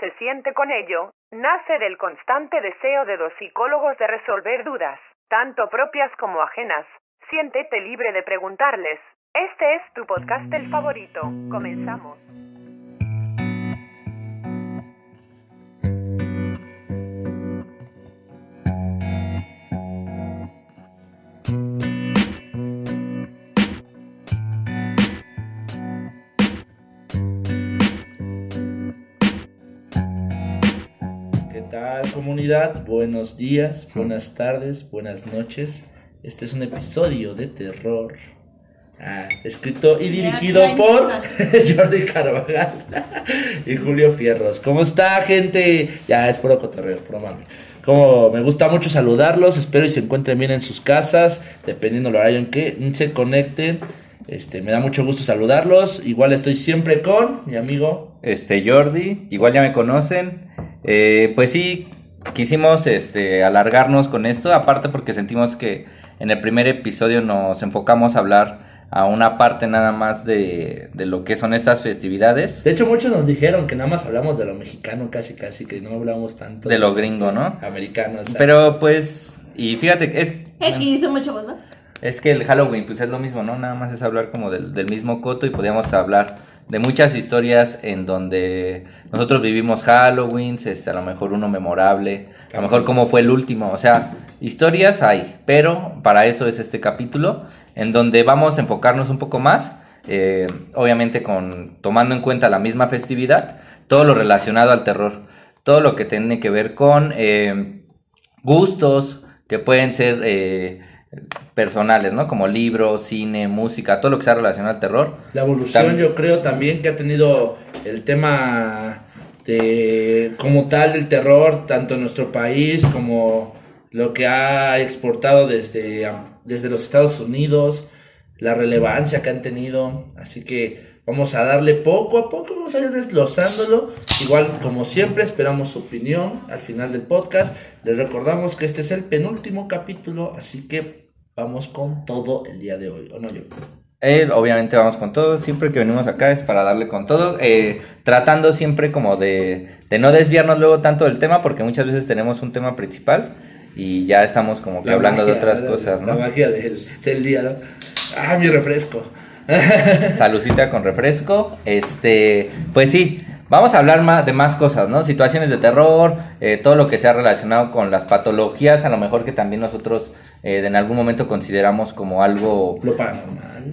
[0.00, 5.68] se siente con ello, nace del constante deseo de los psicólogos de resolver dudas, tanto
[5.68, 6.86] propias como ajenas.
[7.30, 9.00] Siéntete libre de preguntarles.
[9.32, 11.22] Este es tu podcast el favorito.
[11.50, 12.33] Comenzamos.
[31.74, 32.86] Tal comunidad?
[32.86, 35.82] Buenos días, buenas tardes, buenas noches.
[36.22, 38.12] Este es un episodio de terror.
[39.00, 41.10] ah, escrito y dirigido Ya, por
[41.76, 42.72] Jordi Carvajal
[43.66, 44.60] y Julio Fierros.
[44.60, 45.88] ¿Cómo está, gente?
[46.06, 47.42] Ya es puro cotorreo, puro mami.
[47.84, 52.20] Como me gusta mucho saludarlos, espero y se encuentren bien en sus casas, dependiendo del
[52.20, 53.80] horario en que se conecten.
[54.28, 56.06] Este, me da mucho gusto saludarlos.
[56.06, 60.54] Igual estoy siempre con mi amigo Este, Jordi, igual ya me conocen.
[60.84, 61.88] Eh, pues sí,
[62.32, 65.86] quisimos este, alargarnos con esto, aparte porque sentimos que
[66.20, 71.06] en el primer episodio nos enfocamos a hablar a una parte nada más de, de
[71.06, 74.44] lo que son estas festividades, De hecho, muchos nos dijeron que nada más hablamos de
[74.44, 77.58] lo mexicano, casi, casi, que no hablamos tanto de lo gringo, ¿no?
[77.66, 78.20] americano.
[78.20, 78.38] o sea.
[78.38, 80.34] Pero pues, y fíjate que es...
[80.60, 81.56] X, somos chavos, ¿no?
[82.02, 83.58] Es que el Halloween pues es lo mismo, ¿no?
[83.58, 86.36] Nada más es hablar como del, del mismo coto y podríamos hablar
[86.68, 92.62] de muchas historias en donde nosotros vivimos Halloween, a lo mejor uno memorable, a lo
[92.62, 97.44] mejor cómo fue el último, o sea, historias hay, pero para eso es este capítulo
[97.74, 99.76] en donde vamos a enfocarnos un poco más,
[100.08, 105.22] eh, obviamente con tomando en cuenta la misma festividad, todo lo relacionado al terror,
[105.62, 107.82] todo lo que tiene que ver con eh,
[108.42, 110.80] gustos que pueden ser eh,
[111.54, 112.26] personales, ¿no?
[112.26, 115.16] Como libros, cine, música, todo lo que sea relacionado al terror.
[115.32, 119.04] La evolución, yo creo también que ha tenido el tema
[119.46, 123.54] de como tal del terror, tanto en nuestro país como
[123.90, 126.10] lo que ha exportado desde,
[126.44, 127.86] desde los Estados Unidos,
[128.38, 130.12] la relevancia que han tenido.
[130.16, 133.92] Así que vamos a darle poco a poco, vamos a ir desglosándolo.
[134.22, 137.54] Igual, como siempre, esperamos su opinión al final del podcast.
[137.84, 141.03] Les recordamos que este es el penúltimo capítulo, así que
[141.36, 143.10] vamos con todo el día de hoy.
[143.14, 143.42] ¿O no, yo?
[144.00, 147.80] Eh, obviamente vamos con todo, siempre que venimos acá es para darle con todo, eh,
[148.02, 152.42] tratando siempre como de, de no desviarnos luego tanto del tema, porque muchas veces tenemos
[152.42, 153.32] un tema principal
[153.74, 156.20] y ya estamos como que La hablando de magia, otras la- cosas, La ¿no?
[156.20, 156.70] magia del,
[157.04, 157.50] del día, ¿no?
[158.18, 159.02] Ah, mi refresco.
[160.18, 165.02] Salucita con refresco, este, pues sí, vamos a hablar más de más cosas, ¿no?
[165.02, 169.24] Situaciones de terror, eh, todo lo que sea relacionado con las patologías, a lo mejor
[169.24, 170.12] que también nosotros
[170.42, 173.64] eh, en algún momento consideramos como algo Lo paranormal.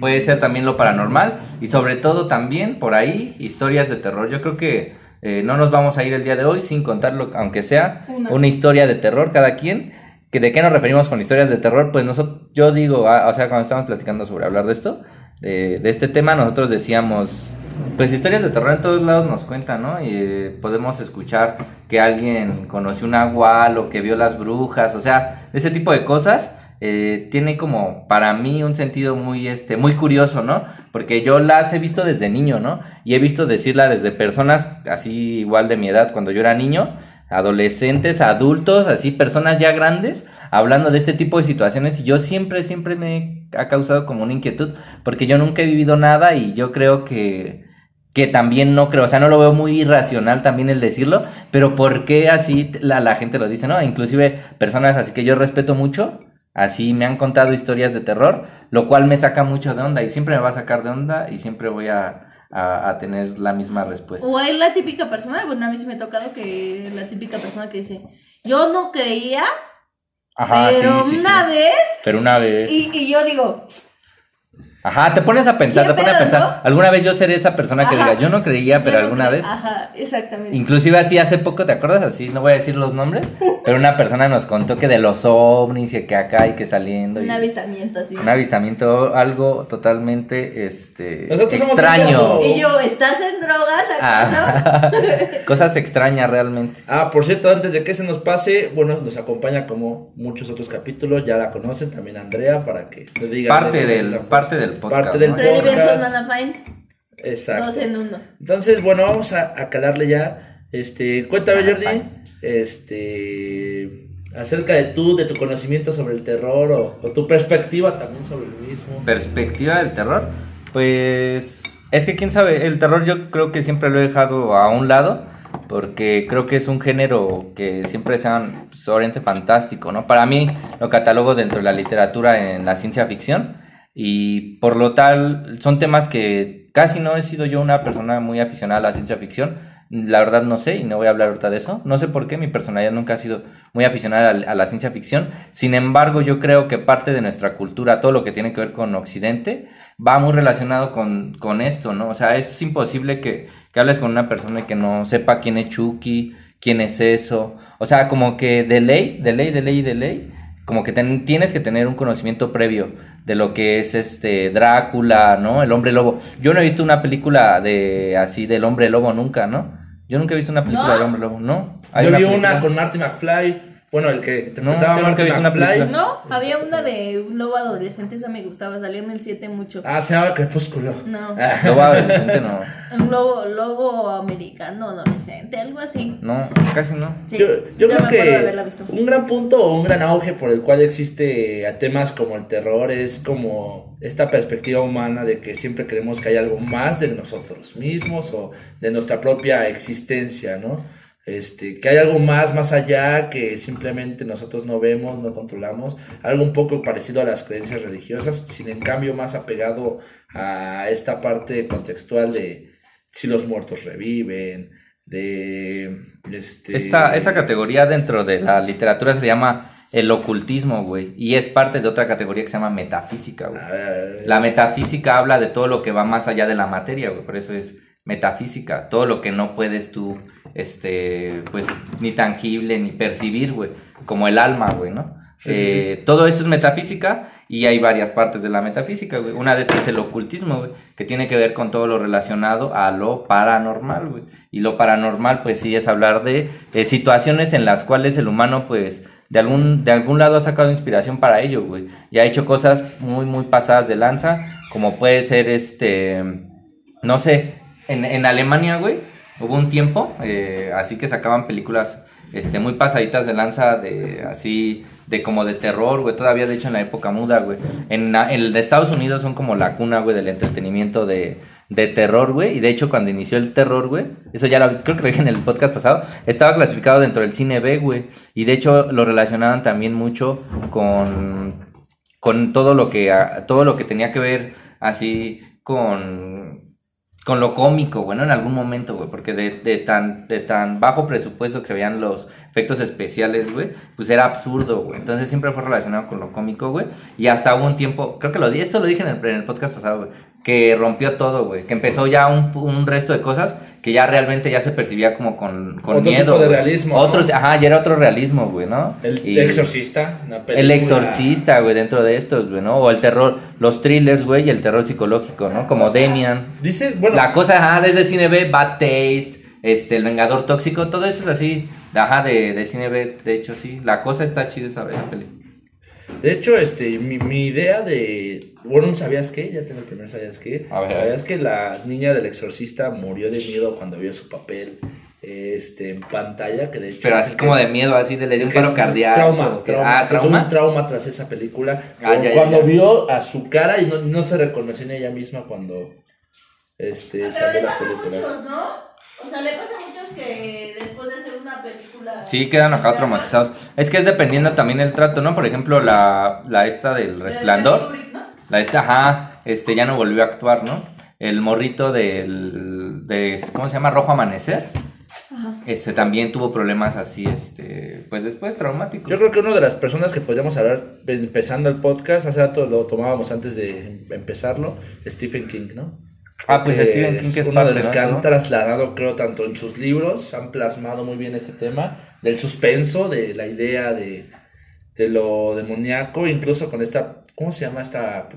[0.00, 4.28] Puede ser también lo paranormal y sobre todo también por ahí historias de terror.
[4.28, 7.30] Yo creo que eh, no nos vamos a ir el día de hoy sin contarlo,
[7.34, 8.30] aunque sea Una.
[8.30, 9.92] una, historia de terror cada quien.
[10.30, 11.92] Que ¿De qué nos referimos con historias de terror?
[11.92, 15.02] Pues nosotros, yo digo, ah, o sea, cuando estamos platicando sobre hablar de esto,
[15.40, 17.52] de, de este tema, nosotros decíamos,
[17.96, 20.00] pues historias de terror en todos lados nos cuentan, ¿no?
[20.00, 21.58] Y eh, podemos escuchar
[21.88, 26.04] que alguien conoció un agual o que vio las brujas, o sea, ese tipo de
[26.04, 30.64] cosas eh, tiene como para mí un sentido muy este muy curioso, ¿no?
[30.92, 32.80] Porque yo las he visto desde niño, ¿no?
[33.04, 36.96] Y he visto decirla desde personas así igual de mi edad cuando yo era niño,
[37.30, 42.62] adolescentes, adultos, así personas ya grandes hablando de este tipo de situaciones y yo siempre
[42.62, 46.72] siempre me ha causado como una inquietud porque yo nunca he vivido nada y yo
[46.72, 47.64] creo que
[48.14, 51.20] que también no creo, o sea, no lo veo muy irracional también el decirlo,
[51.50, 53.82] pero ¿por qué así la, la gente lo dice, no?
[53.82, 56.20] Inclusive personas así que yo respeto mucho,
[56.54, 60.08] así me han contado historias de terror, lo cual me saca mucho de onda y
[60.08, 63.82] siempre me va a sacar de onda y siempre voy a, a- tener la misma
[63.82, 64.24] respuesta.
[64.28, 67.36] O hay la típica persona, bueno, a mí sí me ha tocado que la típica
[67.38, 68.00] persona que dice,
[68.44, 69.42] yo no creía,
[70.36, 71.50] Ajá, pero sí, sí, una sí.
[71.56, 72.70] vez, Pero una vez.
[72.70, 73.66] y, y yo digo,
[74.86, 76.60] Ajá, te pones a pensar, ¿Qué te pones a pensar.
[76.62, 78.10] Alguna vez yo seré esa persona que Ajá.
[78.10, 79.42] diga, yo no creía, pero no alguna vez.
[79.42, 80.54] Ajá, exactamente.
[80.54, 82.02] Inclusive así hace poco, ¿te acuerdas?
[82.02, 83.26] Así, no voy a decir los nombres,
[83.64, 87.20] pero una persona nos contó que de los ovnis y que acá y que saliendo.
[87.20, 88.14] Un y- avistamiento así.
[88.14, 92.02] un avistamiento, algo totalmente, este, Nosotros extraño.
[92.04, 94.36] enviado- Y yo, ¿estás en drogas acaso?
[94.36, 94.90] Ah,
[95.46, 96.82] cosas extrañas realmente.
[96.88, 100.68] Ah, por cierto, antes de que se nos pase, bueno, nos acompaña como muchos otros
[100.68, 103.58] capítulos, ya la conocen también Andrea, para que le digan.
[103.62, 105.04] Parte del, parte del podcast.
[105.04, 105.36] Parte del ¿no?
[105.36, 106.30] Podcast.
[107.16, 107.66] Exacto.
[107.66, 108.18] dos en uno.
[108.40, 110.60] Entonces, bueno, vamos a, a calarle ya.
[110.72, 112.02] Este, cuéntame, Jordi,
[112.42, 118.24] este, acerca de tú, de tu conocimiento sobre el terror o, o tu perspectiva también
[118.24, 119.02] sobre el mismo.
[119.04, 120.28] Perspectiva del terror,
[120.72, 124.68] pues es que quién sabe, el terror yo creo que siempre lo he dejado a
[124.68, 125.26] un lado,
[125.68, 130.06] Porque creo que es un género que siempre se han pues, oriente fantástico, ¿no?
[130.06, 130.50] Para mí
[130.80, 133.56] lo catalogo dentro de la literatura en la ciencia ficción
[133.94, 138.40] y por lo tal son temas que casi no he sido yo una persona muy
[138.40, 139.56] aficionada a la ciencia ficción.
[139.90, 141.80] La verdad no sé y no voy a hablar ahorita de eso.
[141.84, 145.28] No sé por qué mi personalidad nunca ha sido muy aficionada a, la ciencia ficción.
[145.52, 148.72] Sin embargo, yo creo que parte de nuestra cultura, todo lo que tiene que ver
[148.72, 149.68] con Occidente,
[150.04, 152.08] va muy relacionado con, con esto, ¿no?
[152.08, 155.68] O sea, es imposible que, que hables con una persona que no sepa quién es
[155.68, 157.56] Chucky, quién es eso.
[157.78, 160.33] O sea, como que de ley, de ley, de ley, de ley,
[160.64, 162.92] como que ten- tienes que tener un conocimiento previo
[163.24, 165.62] de lo que es este Drácula, ¿no?
[165.62, 166.20] El hombre lobo.
[166.40, 169.72] Yo no he visto una película de así del hombre lobo nunca, ¿no?
[170.08, 170.94] Yo nunca he visto una película ¿No?
[170.94, 171.80] del hombre lobo, ¿no?
[171.92, 172.50] Hay Yo vi película?
[172.50, 173.73] una con Marty McFly.
[173.94, 175.92] Bueno, el que interpretaba yo a nunca he Marty visto una McFly.
[175.92, 179.82] No, había una de un lobo adolescente, esa me gustaba, salió en el 7 mucho.
[179.84, 180.92] Ah, se llama Crepúsculo.
[181.06, 181.36] No.
[181.64, 182.58] Lobo adolescente no.
[182.98, 186.18] Un lobo, lobo americano adolescente, algo así.
[186.22, 187.14] No, casi no.
[187.28, 187.46] Sí, yo
[187.78, 188.84] yo me creo acuerdo de haberla que visto.
[188.88, 192.48] un gran punto o un gran auge por el cual existe a temas como el
[192.48, 197.14] terror es como esta perspectiva humana de que siempre creemos que hay algo más de
[197.14, 198.50] nosotros mismos o
[198.80, 200.80] de nuestra propia existencia, ¿no?
[201.26, 206.44] Este, que hay algo más más allá que simplemente nosotros no vemos, no controlamos, algo
[206.44, 210.00] un poco parecido a las creencias religiosas, sin en cambio más apegado
[210.34, 212.74] a esta parte contextual de
[213.10, 214.68] si los muertos reviven,
[215.06, 215.98] de
[216.32, 221.14] este Esta, esta categoría dentro de la literatura se llama el ocultismo, güey.
[221.16, 223.62] Y es parte de otra categoría que se llama metafísica, güey.
[223.62, 224.22] A ver, a ver.
[224.26, 227.24] La metafísica habla de todo lo que va más allá de la materia, güey.
[227.24, 228.88] Por eso es metafísica.
[228.88, 230.18] Todo lo que no puedes tú,
[230.54, 231.66] este, pues,
[232.00, 233.70] ni tangible, ni percibir, güey.
[234.06, 235.14] Como el alma, güey, ¿no?
[235.46, 239.34] Eh, Todo eso es metafísica y hay varias partes de la metafísica, güey.
[239.34, 242.74] Una de estas es el ocultismo, güey, que tiene que ver con todo lo relacionado
[242.74, 244.22] a lo paranormal, güey.
[244.50, 248.66] Y lo paranormal, pues sí, es hablar de eh, situaciones en las cuales el humano,
[248.66, 251.86] pues, de algún, de algún lado ha sacado inspiración para ello, güey.
[252.10, 254.38] Y ha hecho cosas muy, muy pasadas de lanza,
[254.70, 256.22] como puede ser este,
[257.02, 257.54] no sé,
[257.88, 258.96] en, en Alemania, güey,
[259.40, 262.02] hubo un tiempo, eh, así que sacaban películas
[262.32, 266.68] este, muy pasaditas de lanza, de así, de como de terror, güey, todavía de hecho
[266.68, 267.58] en la época muda, güey.
[267.88, 271.38] En, el de Estados Unidos son como la cuna, güey, del entretenimiento de,
[271.68, 272.56] de terror, güey.
[272.56, 275.22] Y de hecho cuando inició el terror, güey, eso ya lo creo que lo dije
[275.22, 278.06] en el podcast pasado, estaba clasificado dentro del cine B, güey.
[278.34, 281.74] Y de hecho lo relacionaban también mucho con
[282.20, 283.14] con todo lo que
[283.46, 286.53] todo lo que tenía que ver así con
[287.24, 291.06] con lo cómico, bueno, en algún momento, güey, porque de, de tan de tan bajo
[291.06, 295.00] presupuesto que se veían los efectos especiales, güey, pues era absurdo, güey.
[295.00, 296.86] Entonces siempre fue relacionado con lo cómico, güey.
[297.16, 299.36] Y hasta hubo un tiempo, creo que lo di, esto lo dije en el, en
[299.36, 300.10] el podcast pasado, güey,
[300.44, 304.50] que rompió todo, güey, que empezó ya un, un resto de cosas que ya realmente
[304.50, 306.24] ya se percibía como con, con Otro miedo.
[306.24, 307.34] tipo de realismo, Otro, ¿no?
[307.34, 308.96] ajá, ya era otro realismo, güey, ¿no?
[309.02, 310.74] El Y- exorcista, una el película.
[310.74, 312.78] exorcista, güey, dentro de estos, güey, ¿no?
[312.78, 315.66] O el terror, los thrillers, güey, y el terror psicológico, ¿no?
[315.66, 316.46] Como Demian.
[316.62, 321.04] Dice, bueno, La cosa, ajá, desde cine B, Bad Taste, este, El Vengador Tóxico, todo
[321.04, 323.82] eso es así, ajá, de, de cine B, de hecho, sí.
[323.84, 325.26] La cosa está chida esa, esa peli.
[326.24, 329.50] De hecho, este, mi, mi idea de, bueno, ¿sabías qué?
[329.52, 330.66] Ya tengo el primer ¿sabías qué?
[330.70, 334.78] A ver, ¿Sabías que la niña del exorcista murió de miedo cuando vio su papel,
[335.22, 336.70] este, en pantalla?
[336.70, 338.74] Que de hecho Pero así que- como de miedo, así de le dio un paro
[338.74, 339.14] cardíaco.
[339.14, 340.48] Trauma, que- trauma, ah, tuvo un trauma.
[340.48, 341.82] trauma tras esa película.
[342.02, 342.64] Ah, ya, cuando ya.
[342.64, 345.94] vio a su cara y no, no se reconoció en ella misma cuando
[346.78, 348.04] este, salió la película.
[348.16, 348.93] muchos, ¿no?
[349.24, 352.26] O sea, le pasa a muchos que después de hacer una película.
[352.28, 353.50] Sí, quedan acá traumatizados.
[353.76, 355.34] Es que es dependiendo también el trato, ¿no?
[355.34, 357.86] Por ejemplo, la, la esta del resplandor.
[357.86, 358.22] Kubrick, ¿no?
[358.50, 360.82] La esta, ajá, este ya no volvió a actuar, ¿no?
[361.18, 363.90] El morrito del, de, ¿cómo se llama?
[363.90, 364.64] Rojo Amanecer.
[365.66, 369.10] Este también tuvo problemas así, este, pues después traumáticos.
[369.10, 372.66] Yo creo que una de las personas que podríamos hablar empezando el podcast, hace rato
[372.66, 374.76] lo tomábamos antes de empezarlo,
[375.06, 375.98] Stephen King, ¿no?
[376.46, 377.90] Ah, pues que Stephen King que es uno de los ¿no?
[377.90, 382.38] que han trasladado, creo, tanto en sus libros, han plasmado muy bien este tema del
[382.38, 384.26] suspenso, de la idea de,
[384.96, 388.28] de lo demoníaco, incluso con esta, ¿cómo se llama esta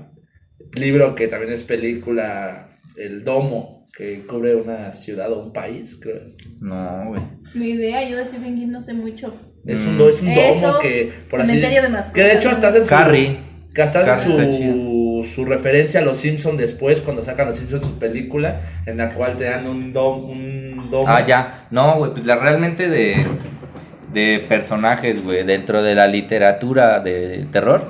[0.74, 6.20] libro que también es película, El Domo, que cubre una ciudad o un país, creo.
[6.60, 7.20] No, güey.
[7.54, 9.34] Mi idea, yo de Stephen King no sé mucho.
[9.66, 10.00] Es Mm.
[10.00, 12.14] un, es un Eso, domo que, por así Cementerio de Mascotas.
[12.14, 13.36] Que de hecho hasta hacen su, Carrie.
[13.74, 14.30] que está su,
[15.22, 19.36] su referencia a los Simpsons después, cuando sacan los Simpsons su película, en la cual
[19.36, 21.08] te dan un, dom, un domo.
[21.08, 21.66] Ah, ya.
[21.70, 23.16] No, güey, pues la realmente de,
[24.12, 27.84] de personajes, güey, dentro de la literatura de terror,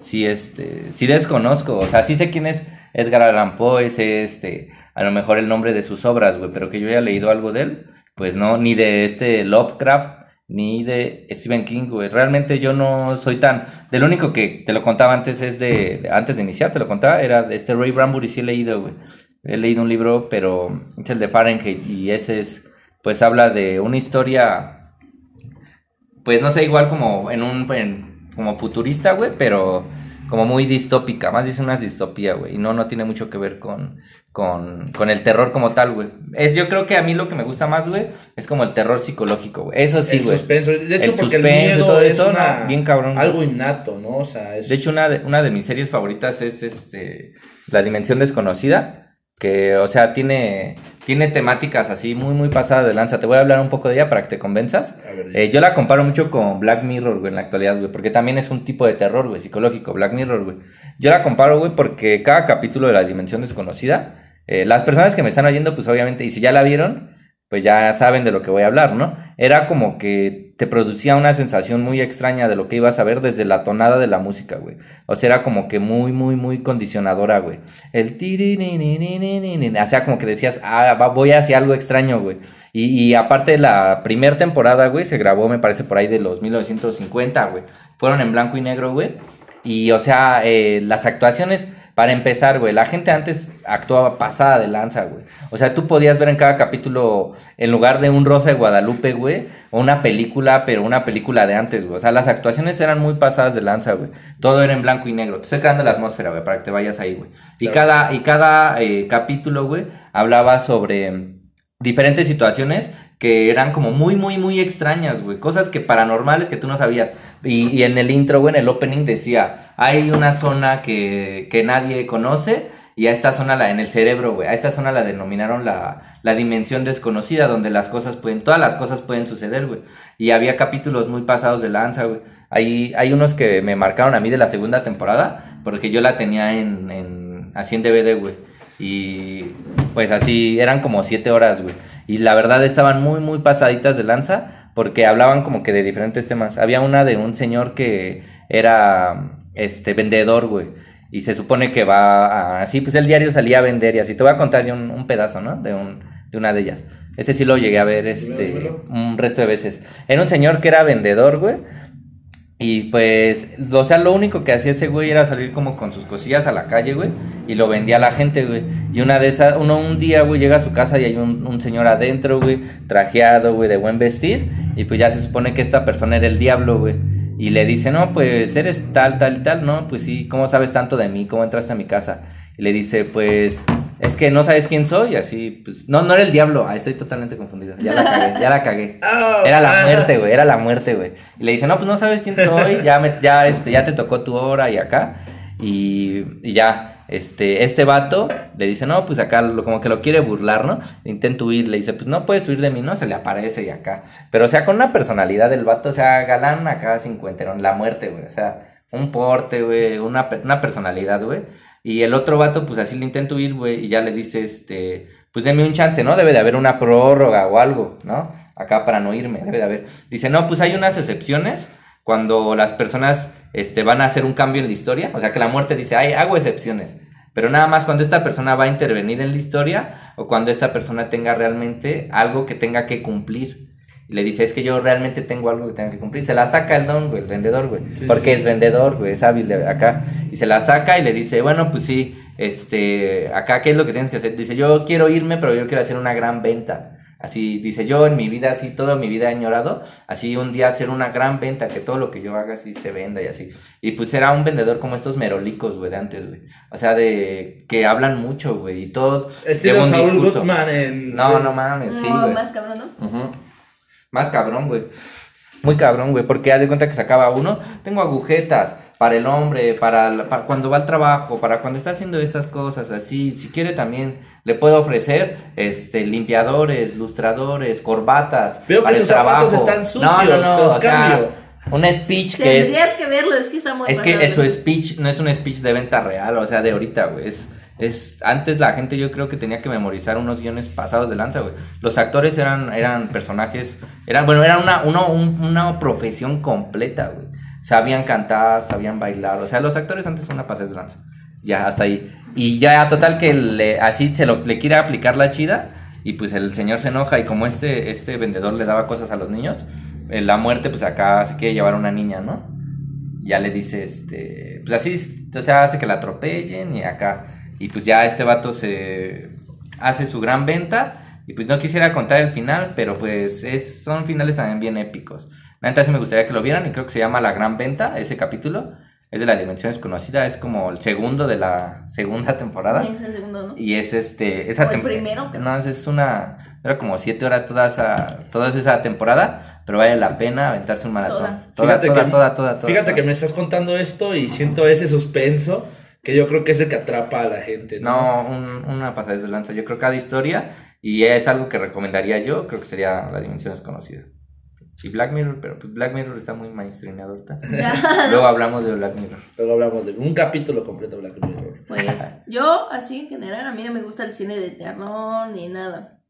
[0.00, 1.78] sí, este, sí desconozco.
[1.78, 5.48] O sea, sí sé quién es Edgar Allan Poe, sé, este, a lo mejor el
[5.48, 8.56] nombre de sus obras, güey, pero que yo haya leído algo de él, pues no,
[8.56, 10.19] ni de este Lovecraft,
[10.52, 12.08] ni de Stephen King, güey.
[12.08, 13.66] Realmente yo no soy tan...
[13.92, 16.08] Del único que te lo contaba antes es de...
[16.12, 18.94] antes de iniciar, te lo contaba, era de este Ray Bradbury, sí he leído, güey.
[19.44, 22.66] He leído un libro, pero es el de Fahrenheit y ese es,
[23.02, 24.92] pues habla de una historia,
[26.24, 29.84] pues no sé, igual como en un, en- como futurista, güey, pero
[30.30, 33.58] como muy distópica, más dice una distopía, güey, y no, no tiene mucho que ver
[33.58, 33.98] con,
[34.32, 36.08] con, con el terror como tal, güey.
[36.34, 38.06] Es, yo creo que a mí lo que me gusta más, güey,
[38.36, 39.82] es como el terror psicológico, güey.
[39.82, 40.38] Eso sí, el güey.
[40.38, 40.70] suspenso.
[40.70, 43.18] De hecho, El porque el suspenso y miedo todo es eso, una- no, bien cabrón,
[43.18, 44.18] algo innato, ¿no?
[44.18, 44.68] O sea, es...
[44.68, 47.32] De hecho, una de, una de mis series favoritas es este
[47.72, 49.09] La Dimensión Desconocida,
[49.40, 53.20] que, o sea, tiene, tiene temáticas así muy, muy pasadas de lanza.
[53.20, 54.96] Te voy a hablar un poco de ella para que te convenzas.
[55.02, 58.10] Ver, Eh, yo la comparo mucho con Black Mirror, güey, en la actualidad, güey, porque
[58.10, 60.56] también es un tipo de terror, güey, psicológico, Black Mirror, güey.
[60.98, 64.14] Yo la comparo, güey, porque cada capítulo de La Dimensión Desconocida,
[64.46, 67.08] eh, las personas que me están oyendo, pues obviamente, y si ya la vieron,
[67.48, 69.16] pues ya saben de lo que voy a hablar, ¿no?
[69.38, 73.22] Era como que te producía una sensación muy extraña de lo que ibas a ver
[73.22, 74.76] desde la tonada de la música, güey.
[75.06, 77.60] O sea, era como que muy, muy, muy condicionadora, güey.
[77.94, 82.36] El tirininininininin, o sea, como que decías, ah, voy hacia algo extraño, güey.
[82.74, 86.42] Y, y aparte la primera temporada, güey, se grabó, me parece, por ahí de los
[86.42, 87.62] 1950, güey.
[87.96, 89.14] Fueron en blanco y negro, güey.
[89.64, 91.68] Y, o sea, eh, las actuaciones,
[92.00, 95.22] para empezar, güey, la gente antes actuaba pasada de lanza, güey.
[95.50, 99.12] O sea, tú podías ver en cada capítulo, en lugar de un Rosa de Guadalupe,
[99.12, 101.98] güey, o una película, pero una película de antes, güey.
[101.98, 104.08] O sea, las actuaciones eran muy pasadas de lanza, güey.
[104.40, 105.36] Todo era en blanco y negro.
[105.36, 107.28] Te estoy creando la atmósfera, güey, para que te vayas ahí, güey.
[107.58, 107.90] Y Claro.
[107.90, 111.34] cada, y cada eh, capítulo, güey, hablaba sobre
[111.80, 115.36] diferentes situaciones que eran como muy, muy, muy extrañas, güey.
[115.38, 117.12] Cosas que paranormales que tú no sabías.
[117.42, 121.64] Y, y en el intro, güey, en el opening decía, hay una zona que, que
[121.64, 122.68] nadie conoce
[123.00, 126.02] y a esta zona, la, en el cerebro, güey, a esta zona la denominaron la,
[126.22, 129.80] la dimensión desconocida, donde las cosas pueden, todas las cosas pueden suceder, güey.
[130.18, 132.20] Y había capítulos muy pasados de lanza, güey.
[132.50, 136.18] Hay, hay unos que me marcaron a mí de la segunda temporada, porque yo la
[136.18, 138.34] tenía en, en así en DVD, güey.
[138.78, 139.44] Y
[139.94, 141.74] pues así, eran como siete horas, güey.
[142.06, 146.26] Y la verdad estaban muy, muy pasaditas de lanza, porque hablaban como que de diferentes
[146.26, 146.56] temas.
[146.56, 150.68] Había una de un señor que era, este, vendedor, güey.
[151.10, 154.14] Y se supone que va a, así, pues el diario salía a vender y así.
[154.14, 155.56] Te voy a contar yo un, un pedazo, ¿no?
[155.56, 156.82] De, un, de una de ellas.
[157.18, 159.80] Este sí lo llegué a ver, este, un resto de veces.
[160.08, 161.56] Era un señor que era vendedor, güey.
[162.62, 166.04] Y pues, o sea, lo único que hacía ese güey era salir como con sus
[166.04, 167.08] cosillas a la calle, güey,
[167.48, 168.62] y lo vendía a la gente, güey.
[168.92, 171.46] Y una de esas, uno un día, güey, llega a su casa y hay un,
[171.46, 175.62] un señor adentro, güey, trajeado, güey, de buen vestir, y pues ya se supone que
[175.62, 176.96] esta persona era el diablo, güey.
[177.38, 180.74] Y le dice, no, pues eres tal, tal y tal, no, pues sí, ¿cómo sabes
[180.74, 181.24] tanto de mí?
[181.24, 182.20] ¿Cómo entraste a mi casa?
[182.58, 183.64] Y le dice, pues,
[184.00, 186.94] es que no sabes quién soy, así, pues, no, no era el diablo, ah, estoy
[186.94, 188.98] totalmente confundido, ya la cagué, ya la cagué.
[189.02, 191.12] Ah, Era la muerte, güey, era la muerte, güey.
[191.38, 193.92] Y le dice, no, pues no sabes quién soy, ya, me, ya, este, ya te
[193.92, 195.16] tocó tu hora y acá.
[195.58, 200.00] Y, y ya, este, este vato le dice, no, pues acá lo- como que lo
[200.00, 200.80] quiere burlar, ¿no?
[201.04, 202.96] Intenta huir, le dice, pues no puedes huir de mí, ¿no?
[202.96, 204.04] Se le aparece y acá.
[204.30, 208.08] Pero, o sea, con una personalidad del vato, o sea, galán acá cincuenterón, la muerte,
[208.08, 208.24] güey.
[208.24, 211.42] O sea, un porte, güey, una, una personalidad, güey.
[211.82, 215.08] Y el otro vato, pues así le intenta huir, güey, y ya le dice, este,
[215.32, 216.16] pues deme un chance, ¿no?
[216.16, 218.32] Debe de haber una prórroga o algo, ¿no?
[218.56, 219.86] Acá para no irme, debe de haber.
[220.10, 224.60] Dice, no, pues hay unas excepciones cuando las personas este, van a hacer un cambio
[224.60, 225.10] en la historia.
[225.14, 226.98] O sea, que la muerte dice, ay, hago excepciones.
[227.32, 230.72] Pero nada más cuando esta persona va a intervenir en la historia o cuando esta
[230.72, 233.69] persona tenga realmente algo que tenga que cumplir.
[234.10, 236.24] Y le dice, es que yo realmente tengo algo que tengo que cumplir.
[236.24, 237.82] Se la saca el don, güey, el vendedor, güey.
[237.94, 238.40] Sí, porque sí.
[238.40, 240.02] es vendedor, güey, es hábil de acá.
[240.32, 243.86] Y se la saca y le dice, bueno, pues sí, este, acá, ¿qué es lo
[243.86, 244.36] que tienes que hacer?
[244.36, 246.96] Dice, yo quiero irme, pero yo quiero hacer una gran venta.
[247.20, 250.68] Así, dice, yo en mi vida, así, toda mi vida he añorado, así un día
[250.68, 253.52] hacer una gran venta, que todo lo que yo haga así se venda y así.
[253.82, 256.40] Y pues era un vendedor como estos merolicos, güey, de antes, güey.
[256.70, 259.30] O sea, de que hablan mucho, güey, y todo.
[259.44, 260.40] Estilo discurso.
[260.40, 261.14] Goodman en...
[261.14, 262.32] No, no mames, sí, güey.
[262.32, 263.06] más cabrón, ¿no?
[263.06, 263.30] Ujú.
[264.12, 264.84] Más cabrón, güey.
[265.62, 269.74] Muy cabrón, güey, porque haz de cuenta que sacaba uno, tengo agujetas para el hombre,
[269.74, 273.48] para, la- para cuando va al trabajo, para cuando está haciendo estas cosas, así, si
[273.50, 278.62] quiere también le puedo ofrecer este limpiadores, lustradores, corbatas.
[278.68, 279.68] Veo que para el tus zapatos trabajo.
[279.70, 281.28] están sucios, te los o sea, cambio.
[281.70, 284.42] un speech que es Tendrías que verlo, es que está muy es que es su
[284.48, 287.28] speech no es un speech de venta real, o sea, de ahorita, güey.
[287.28, 287.48] Es,
[287.80, 291.40] es, antes la gente yo creo que tenía que memorizar unos guiones pasados de lanza,
[291.40, 291.52] güey.
[291.80, 297.26] Los actores eran, eran personajes, eran, bueno, era una, uno- un- una profesión completa, güey.
[297.62, 300.98] Sabían cantar, sabían bailar, o sea, los actores antes son una pasada de lanza.
[301.42, 302.10] Ya, hasta ahí.
[302.34, 305.70] Y ya, total que le, así se lo, le quiere aplicar la chida.
[306.02, 309.16] y pues el señor se enoja y como este, este vendedor le daba cosas a
[309.16, 309.58] los niños,
[310.08, 312.42] eh, la muerte pues acá se quiere llevar a una niña, ¿no?
[313.22, 317.26] Ya le dice, este, pues así, o sea, hace que la atropellen y acá,
[317.60, 319.28] y pues ya este vato se
[319.80, 320.94] hace su gran venta
[321.28, 325.28] y pues no quisiera contar el final, pero pues es, son finales también bien épicos.
[325.84, 328.16] Sí me gustaría que lo vieran y creo que se llama La Gran Venta, ese
[328.16, 328.72] capítulo.
[329.10, 332.82] Es de la dimensión desconocida, es como el segundo de la segunda temporada.
[332.84, 333.58] Sí, es el segundo, ¿no?
[333.58, 334.50] Y es este.
[334.50, 335.30] Esa O el primero.
[335.38, 336.38] No, es- es una.
[336.62, 340.92] Era como siete horas toda esa, toda esa temporada, pero vale la pena aventarse un
[340.94, 341.18] maratón.
[341.18, 341.46] Toda.
[341.56, 342.94] Toda, Fíjate toda, que- toda, toda, toda, Fíjate toda.
[342.94, 345.66] que me estás contando esto y siento ese suspenso
[346.02, 347.80] que yo creo que es el que atrapa a la gente.
[347.80, 349.52] No, No, un- una pasada de lanza.
[349.52, 353.20] Yo creo que cada historia, y es algo que recomendaría yo, creo que sería La
[353.20, 354.02] Dimensión Desconocida.
[354.82, 357.38] Y Black Mirror, pero pues Black Mirror está muy mainstreamado ahorita.
[358.10, 359.18] Luego hablamos de Black Mirror.
[359.36, 361.60] Luego hablamos de un capítulo completo de Black Mirror.
[361.68, 365.48] Pues yo, así en general, a mí no me gusta el cine de terror ni
[365.48, 366.00] nada.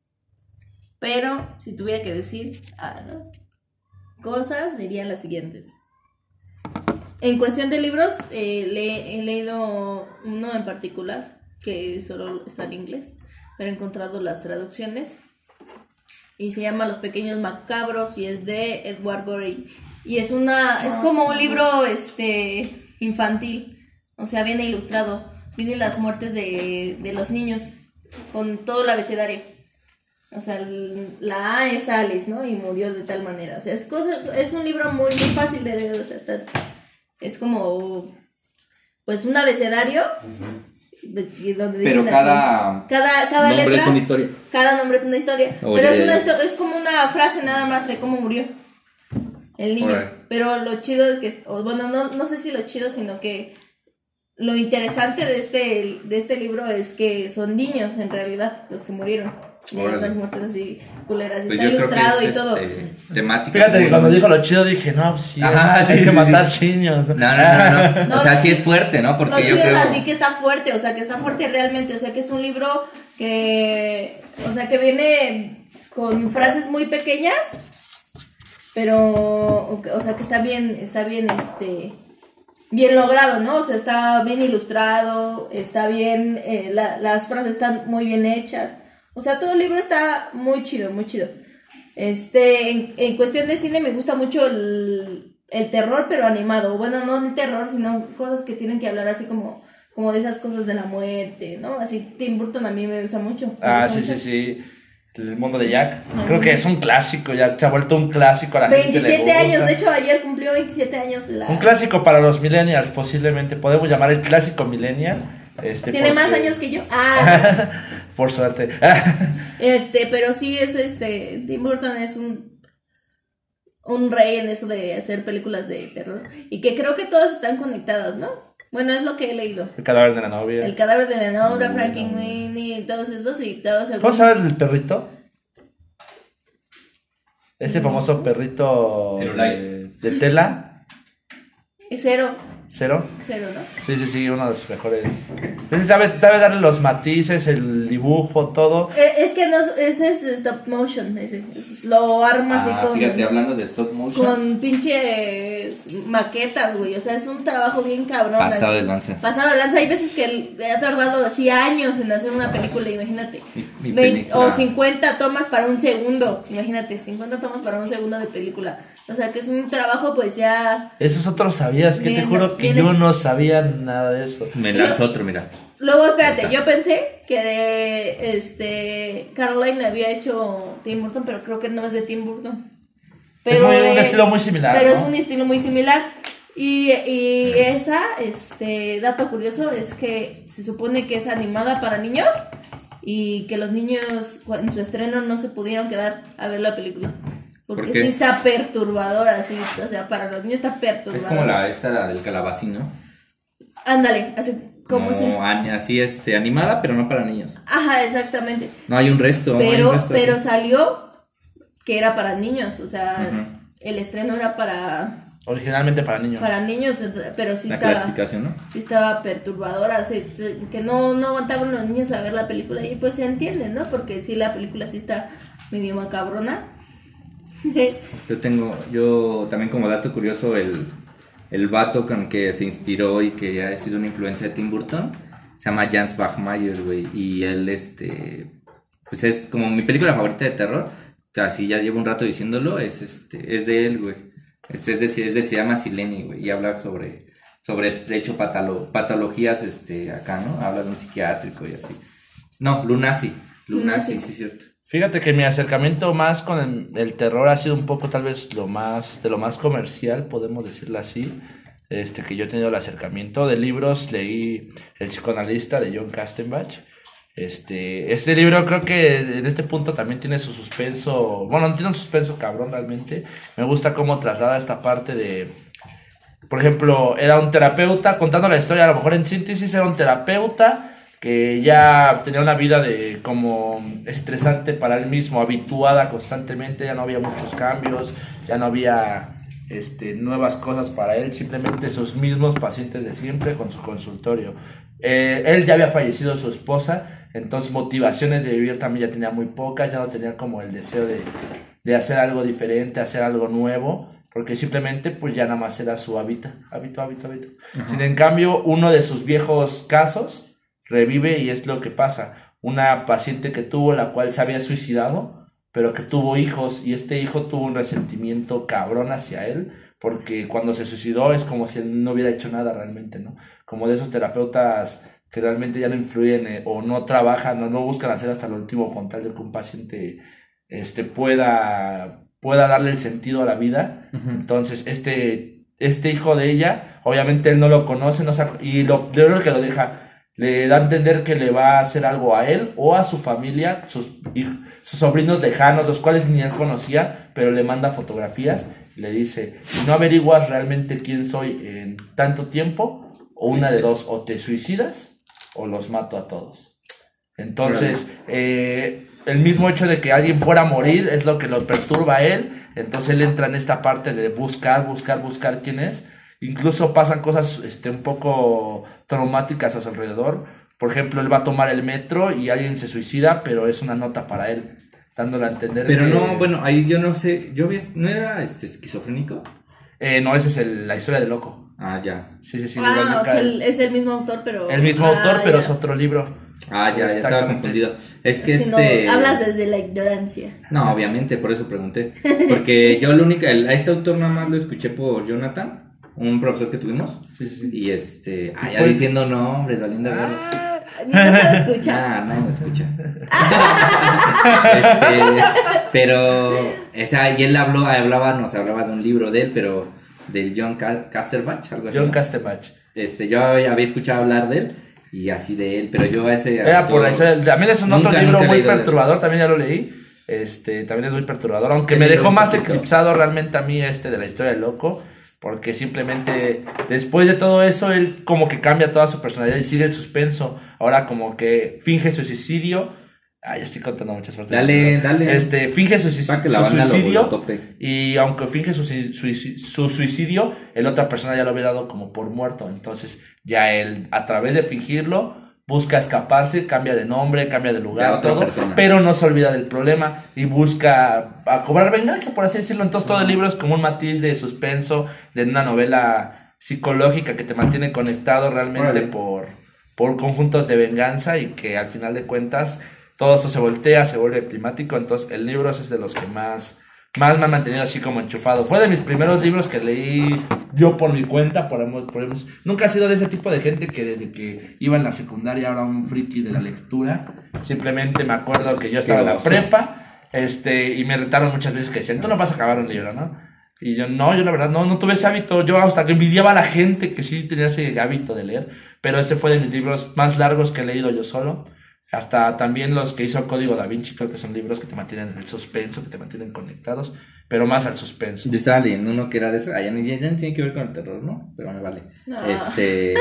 [1.00, 3.24] Pero si tuviera que decir ah, ¿no?
[4.22, 5.72] cosas, diría las siguientes.
[7.20, 12.72] En cuestión de libros, eh, le- he leído uno en particular que solo está en
[12.72, 13.16] inglés,
[13.58, 15.12] pero he encontrado las traducciones.
[16.38, 19.66] Y se llama Los Pequeños Macabros y es de Edward Gorey.
[20.06, 22.62] Y es una, es como un libro este
[23.00, 23.78] infantil.
[24.16, 25.22] O sea, viene ilustrado.
[25.58, 27.74] Vienen las muertes de, de los niños
[28.32, 29.42] con todo el abecedario.
[30.32, 30.58] O sea,
[31.20, 32.46] la A es Alice, ¿no?
[32.46, 33.58] Y murió de tal manera.
[33.58, 36.00] O sea, es, cosas, es un libro muy, muy fácil de leer.
[36.00, 36.42] O sea, está-
[37.20, 38.14] es como,
[39.04, 40.02] pues, un abecedario.
[41.02, 42.88] de- de donde Pero dicen cada así.
[42.90, 43.82] cada, cada nombre letra.
[43.82, 44.28] es una historia.
[44.52, 45.56] Cada nombre es una historia.
[45.62, 45.82] Oye.
[45.82, 48.44] Pero es, una, es como una frase nada más de cómo murió
[49.56, 49.98] el niño.
[50.28, 53.54] Pero lo chido es que, bueno, no, no sé si lo chido, sino que
[54.36, 58.92] lo interesante de este, de este libro es que son niños en realidad los que
[58.92, 59.32] murieron.
[59.72, 59.98] Y hay Órale.
[59.98, 61.44] unas muertes así culeras.
[61.44, 62.56] y Pues está ilustrado es, y todo.
[62.56, 63.52] este, temática.
[63.52, 66.10] Fíjate cuando dijo lo chido dije, no, pues sí, Ajá, hay sí, que sí, sí.
[66.10, 67.06] matar niños.
[67.08, 68.04] No, no, no, no.
[68.08, 69.12] No, o sea, lo sí es fuerte, ¿no?
[69.12, 69.76] Lo Porque yo chido creo.
[69.76, 72.30] es así que está fuerte, o sea, que está fuerte realmente, o sea, que es
[72.30, 72.66] un libro
[73.18, 77.34] que, o sea, que viene con frases muy pequeñas,
[78.74, 81.92] pero, o sea, que está bien, está bien, este,
[82.70, 83.56] bien logrado, ¿no?
[83.56, 88.70] O sea, está bien ilustrado, está bien, eh, la- las frases están muy bien hechas,
[89.20, 91.28] o sea, todo el libro está muy chido, muy chido.
[91.96, 96.78] Este, en, en cuestión de cine me gusta mucho el, el terror, pero animado.
[96.78, 99.62] Bueno, no el terror, sino cosas que tienen que hablar así como,
[99.94, 101.74] como de esas cosas de la muerte, ¿no?
[101.78, 103.46] Así Tim Burton a mí me gusta mucho.
[103.48, 104.22] me Ah, gusta sí, sí, mucho.
[104.24, 104.64] sí.
[105.16, 105.98] El mundo de Jack.
[106.28, 108.86] Creo que es un clásico, ya se ha vuelto un clásico a la gente.
[108.86, 109.38] le 27 gusta.
[109.40, 111.46] años, de hecho ayer cumplió 27 años la...
[111.48, 113.56] Un clásico para los millennials, posiblemente.
[113.56, 115.18] Podemos llamar el clásico millennial.
[115.62, 116.82] Este, Tiene más porque- años que yo.
[116.90, 117.68] Ah,
[118.16, 118.68] Por suerte.
[119.58, 122.50] este, pero sí es este, Tim Burton es un
[123.84, 127.56] un rey en eso de hacer películas de terror y que creo que todas están
[127.56, 128.28] conectadas, ¿no?
[128.72, 129.68] Bueno, es lo que he leído.
[129.76, 130.64] el cadáver de la novia.
[130.64, 134.54] El cadáver de la Nora, Frankenweenie, todos esos y todos el ¿Cómo se llama el
[134.54, 135.08] perrito?
[137.58, 140.86] Ese famoso perrito de, de tela.
[141.90, 142.30] Es cero,
[142.72, 143.04] Cero.
[143.20, 143.60] cero, ¿no?
[143.84, 145.02] Sí, sí, sí, uno de los mejores.
[145.72, 148.88] Ese sabe, sabe darle los matices, el dibujo, todo.
[148.96, 151.42] Eh, Es que no, es- ese es stop motion, ese.
[151.56, 154.24] es- Lo arma así Ah, con, fíjate, hablando de stop motion.
[154.24, 156.94] con pinches maquetas, güey.
[156.94, 158.38] O sea, es un trabajo bien cabrón.
[158.38, 158.80] Pasado así.
[158.80, 159.16] de lanza.
[159.16, 159.78] Pasado de lanza.
[159.78, 163.40] Hay veces que ha tardado así años en hacer una película, imagínate.
[163.54, 164.46] Mi- mi Veinte- película.
[164.46, 168.78] o 50 tomas para un segundo, imagínate, 50 tomas para un segundo de película.
[169.10, 170.92] O sea, que es un trabajo pues ya...
[171.00, 172.92] Esos otros sabías, que te juro que yo hecho.
[172.94, 174.46] no sabía nada de eso.
[174.54, 175.50] Me lanzó otro, mira.
[175.78, 181.68] Luego, espérate, yo pensé que este Caroline le había hecho Tim Burton, pero creo que
[181.70, 182.70] no es de Tim Burton.
[183.44, 184.96] Es muy- un estilo muy similar, Pero ¿no?
[185.00, 186.02] es un estilo muy similar.
[186.54, 192.28] Y, y esa, este, dato curioso, es que se supone que es animada para niños
[193.02, 197.14] y que los niños en su estreno no se pudieron quedar a ver la película.
[197.76, 201.28] Porque sí está perturbadora, sí, o sea, para los niños está Es perturbadora.
[201.28, 202.90] como la esta la del calabacín, ¿no?
[203.86, 204.52] Ándale, así
[204.88, 205.24] como Como si...
[205.70, 207.58] así este animada, pero no para niños.
[207.66, 208.68] Ajá, exactamente.
[208.88, 209.52] No hay un resto.
[209.52, 210.48] un Pero, resto pero así.
[210.48, 211.10] salió
[211.84, 213.16] que era para niños, o sea,
[213.80, 216.40] el estreno era para, Originalmente para niños.
[216.40, 217.02] para niños,
[217.36, 218.54] pero sí la estaba, clasificación, ¿no?
[218.70, 222.96] sí estaba perturbadora, se- que no, no aguantaban los niños a ver la película y
[222.96, 223.90] pues se entiende, ¿no?
[223.90, 225.30] Porque sí, la película sí está
[225.70, 226.64] medio macabrona.
[228.28, 230.86] Yo tengo, yo también como dato curioso, el,
[231.50, 235.12] el vato con que se inspiró y que ha sido una influencia de Tim Burton,
[235.58, 238.50] se llama Jans Bachmayer, güey, y él, este,
[239.10, 240.84] pues es como mi película favorita de terror.
[240.88, 244.14] O sea, sí, ya llevo un rato diciéndolo, es este, es de él, güey.
[244.68, 247.26] Este es de, es de se llama Sileni, güey, y habla sobre,
[247.62, 250.60] sobre, de hecho, patalo- patologías, este, acá, ¿no?
[250.60, 251.94] Habla de un psiquiátrico y así.
[252.60, 253.32] No, Lunacy.
[253.68, 254.18] Lunacy, Lunacy.
[254.18, 254.64] sí, es cierto.
[254.90, 258.66] Fíjate que mi acercamiento más con el, terror ha sido un poco tal vez lo
[258.66, 261.40] más, de lo más comercial, podemos decirlo así.
[261.90, 266.80] Este, que yo he tenido el acercamiento de libros, leí El psicoanalista de John Castenbach.
[267.36, 271.90] Este, este libro creo que en este punto también tiene su suspenso, bueno, no tiene
[271.90, 273.22] un suspenso cabrón realmente.
[273.56, 275.46] Me gusta cómo traslada esta parte de,
[276.48, 279.94] por ejemplo, era un terapeuta, contando la historia, a lo mejor en síntesis, era un
[279.94, 280.89] terapeuta
[281.20, 287.02] que ya tenía una vida de como estresante para él mismo, habituada constantemente, ya no
[287.02, 288.14] había muchos cambios,
[288.48, 289.36] ya no había
[289.68, 294.54] este, nuevas cosas para él, simplemente sus mismos pacientes de siempre con su consultorio.
[295.00, 299.46] Eh, él ya había fallecido su esposa, entonces motivaciones de vivir también ya tenía muy
[299.46, 301.20] pocas, ya no tenía como el deseo de,
[301.84, 306.18] de hacer algo diferente, hacer algo nuevo, porque simplemente pues ya nada más era su
[306.18, 307.48] hábitat, hábito, hábito, hábito.
[307.90, 310.49] Sin en cambio, uno de sus viejos casos
[310.90, 312.36] revive y es lo que pasa.
[312.60, 317.22] Una paciente que tuvo, la cual se había suicidado, pero que tuvo hijos y este
[317.22, 322.02] hijo tuvo un resentimiento cabrón hacia él, porque cuando se suicidó es como si él
[322.04, 323.36] no hubiera hecho nada realmente, ¿no?
[323.64, 327.82] Como de esos terapeutas que realmente ya no influyen eh, o no trabajan o no
[327.82, 330.18] buscan hacer hasta lo último con tal de que un paciente
[330.68, 334.08] este, pueda, pueda darle el sentido a la vida.
[334.28, 339.12] Entonces, este, este hijo de ella, obviamente él no lo conoce, no sabe- y lo
[339.12, 340.09] primero que lo deja,
[340.40, 343.18] le da a entender que le va a hacer algo a él o a su
[343.18, 344.20] familia, sus,
[344.80, 349.86] sobrinos lejanos, los cuales ni él conocía, pero le manda fotografías, y le dice, si
[349.86, 355.18] no averiguas realmente quién soy en tanto tiempo, o una de dos, o te suicidas
[355.56, 356.80] o los mato a todos.
[357.36, 361.66] Entonces, eh, el mismo hecho de que alguien fuera a morir es lo que lo
[361.66, 362.64] perturba a él.
[362.76, 366.06] Entonces él entra en esta parte de buscar, buscar, buscar quién es.
[366.40, 370.44] Incluso pasan cosas este, un poco traumáticas a su alrededor.
[370.78, 373.94] Por ejemplo, él va a tomar el metro y alguien se suicida, pero es una
[373.94, 374.62] nota para él,
[375.14, 378.42] dándole a entender Pero que- no, bueno, ahí yo no sé, yo vi, ¿no era
[378.42, 379.42] este esquizofrénico?
[379.98, 381.68] Eh, no, esa es el- la historia de loco.
[381.78, 382.26] Ah, ya.
[382.42, 382.80] Sí, sí, sí.
[382.82, 384.70] ah, o sea, el- es el mismo autor, pero.
[384.70, 386.26] el mismo Ah, autor, pero es otro libro.
[386.70, 387.94] Ah, ya, ya estaba confundido.
[388.22, 389.04] Es que Es que este...
[389.06, 390.50] no, hablas desde la ignorancia.
[390.70, 392.12] No, obviamente, por eso pregunté.
[392.48, 395.89] Porque yo lo único, el- a este autor nada más lo escuché por Jonathan,
[396.20, 397.18] un profesor que tuvimos.
[397.36, 397.70] Sí, sí, sí.
[397.72, 400.28] Y este, ah, ya Fue- diciendo nombres, valiendo verga.
[400.52, 402.18] Ah, ni no se escucha.
[402.18, 402.84] Ah, nadie me escucha.
[404.74, 405.42] Este,
[405.92, 409.86] pero, o sea, y él habló, hablaba, nos hablaba de un libro de él, pero
[410.28, 411.98] del John Ca- Casterbach, algo así.
[411.98, 412.12] John ¿no?
[412.12, 412.64] Castebach.
[412.94, 414.72] Este, yo había escuchado hablar de él
[415.12, 416.58] y así de él, pero yo a ese.
[416.58, 417.24] Era por eso.
[417.44, 419.92] También es un otro libro muy de- perturbador, también ya lo leí.
[420.26, 424.18] Este, también es muy perturbador, aunque me dejó más eclipsado realmente a mí este de
[424.18, 425.02] la historia del loco,
[425.40, 429.84] porque simplemente después de todo eso él como que cambia toda su personalidad y sigue
[429.84, 430.60] el suspenso.
[430.78, 432.92] Ahora como que finge su suicidio.
[433.42, 434.54] Ay, ya estoy contando muchas suertes.
[434.54, 435.34] Dale, dale.
[435.34, 436.10] Este, finge su,
[436.42, 437.22] que la su banda lo- suicidio.
[437.30, 437.44] lo.
[437.78, 442.28] Y aunque finge su, su suicidio, el otra persona ya lo había dado como por
[442.28, 442.68] muerto.
[442.68, 445.34] Entonces, ya él, a través de fingirlo,
[445.70, 448.74] busca escaparse, cambia de nombre, cambia de lugar, todo, persona.
[448.74, 452.82] pero no se olvida del problema y busca a cobrar venganza, por así decirlo.
[452.82, 457.44] Entonces, todo el libro es como un matiz de suspenso, de una novela psicológica que
[457.44, 459.46] te mantiene conectado realmente por,
[459.94, 462.80] por conjuntos de venganza y que al final de cuentas
[463.16, 464.96] todo eso se voltea, se vuelve climático.
[464.96, 466.79] Entonces, el libro es de los que más,
[467.18, 468.64] más me ha mantenido así como enchufado.
[468.64, 470.36] Fue de mis primeros libros que leí
[470.74, 471.68] yo por mi cuenta.
[471.68, 472.28] Por, por
[472.64, 475.70] Nunca he sido de ese tipo de gente que desde que iba en la secundaria
[475.70, 477.50] era un friki de la lectura.
[477.62, 479.96] Simplemente me acuerdo que yo estaba en la prepa
[480.32, 483.12] este, y me retaron muchas veces que decían, tú no vas a acabar un libro,
[483.12, 483.36] ¿no?
[483.80, 485.64] Y yo, no, yo la verdad no, no tuve ese hábito.
[485.64, 488.68] Yo hasta que envidiaba a la gente que sí tenía ese hábito de leer.
[489.00, 491.64] Pero este fue de mis libros más largos que he leído yo solo.
[492.12, 495.28] Hasta también los que hizo Código Da Vinci, creo que son libros que te mantienen
[495.28, 497.12] en el suspenso, que te mantienen conectados,
[497.46, 498.48] pero más al suspenso.
[498.50, 500.72] Yo estaba leyendo uno que era de eso, ya, ni- ya no tiene que ver
[500.74, 501.52] con el terror, ¿no?
[501.56, 502.02] Pero me vale.
[502.26, 502.44] No.
[502.46, 503.14] Este,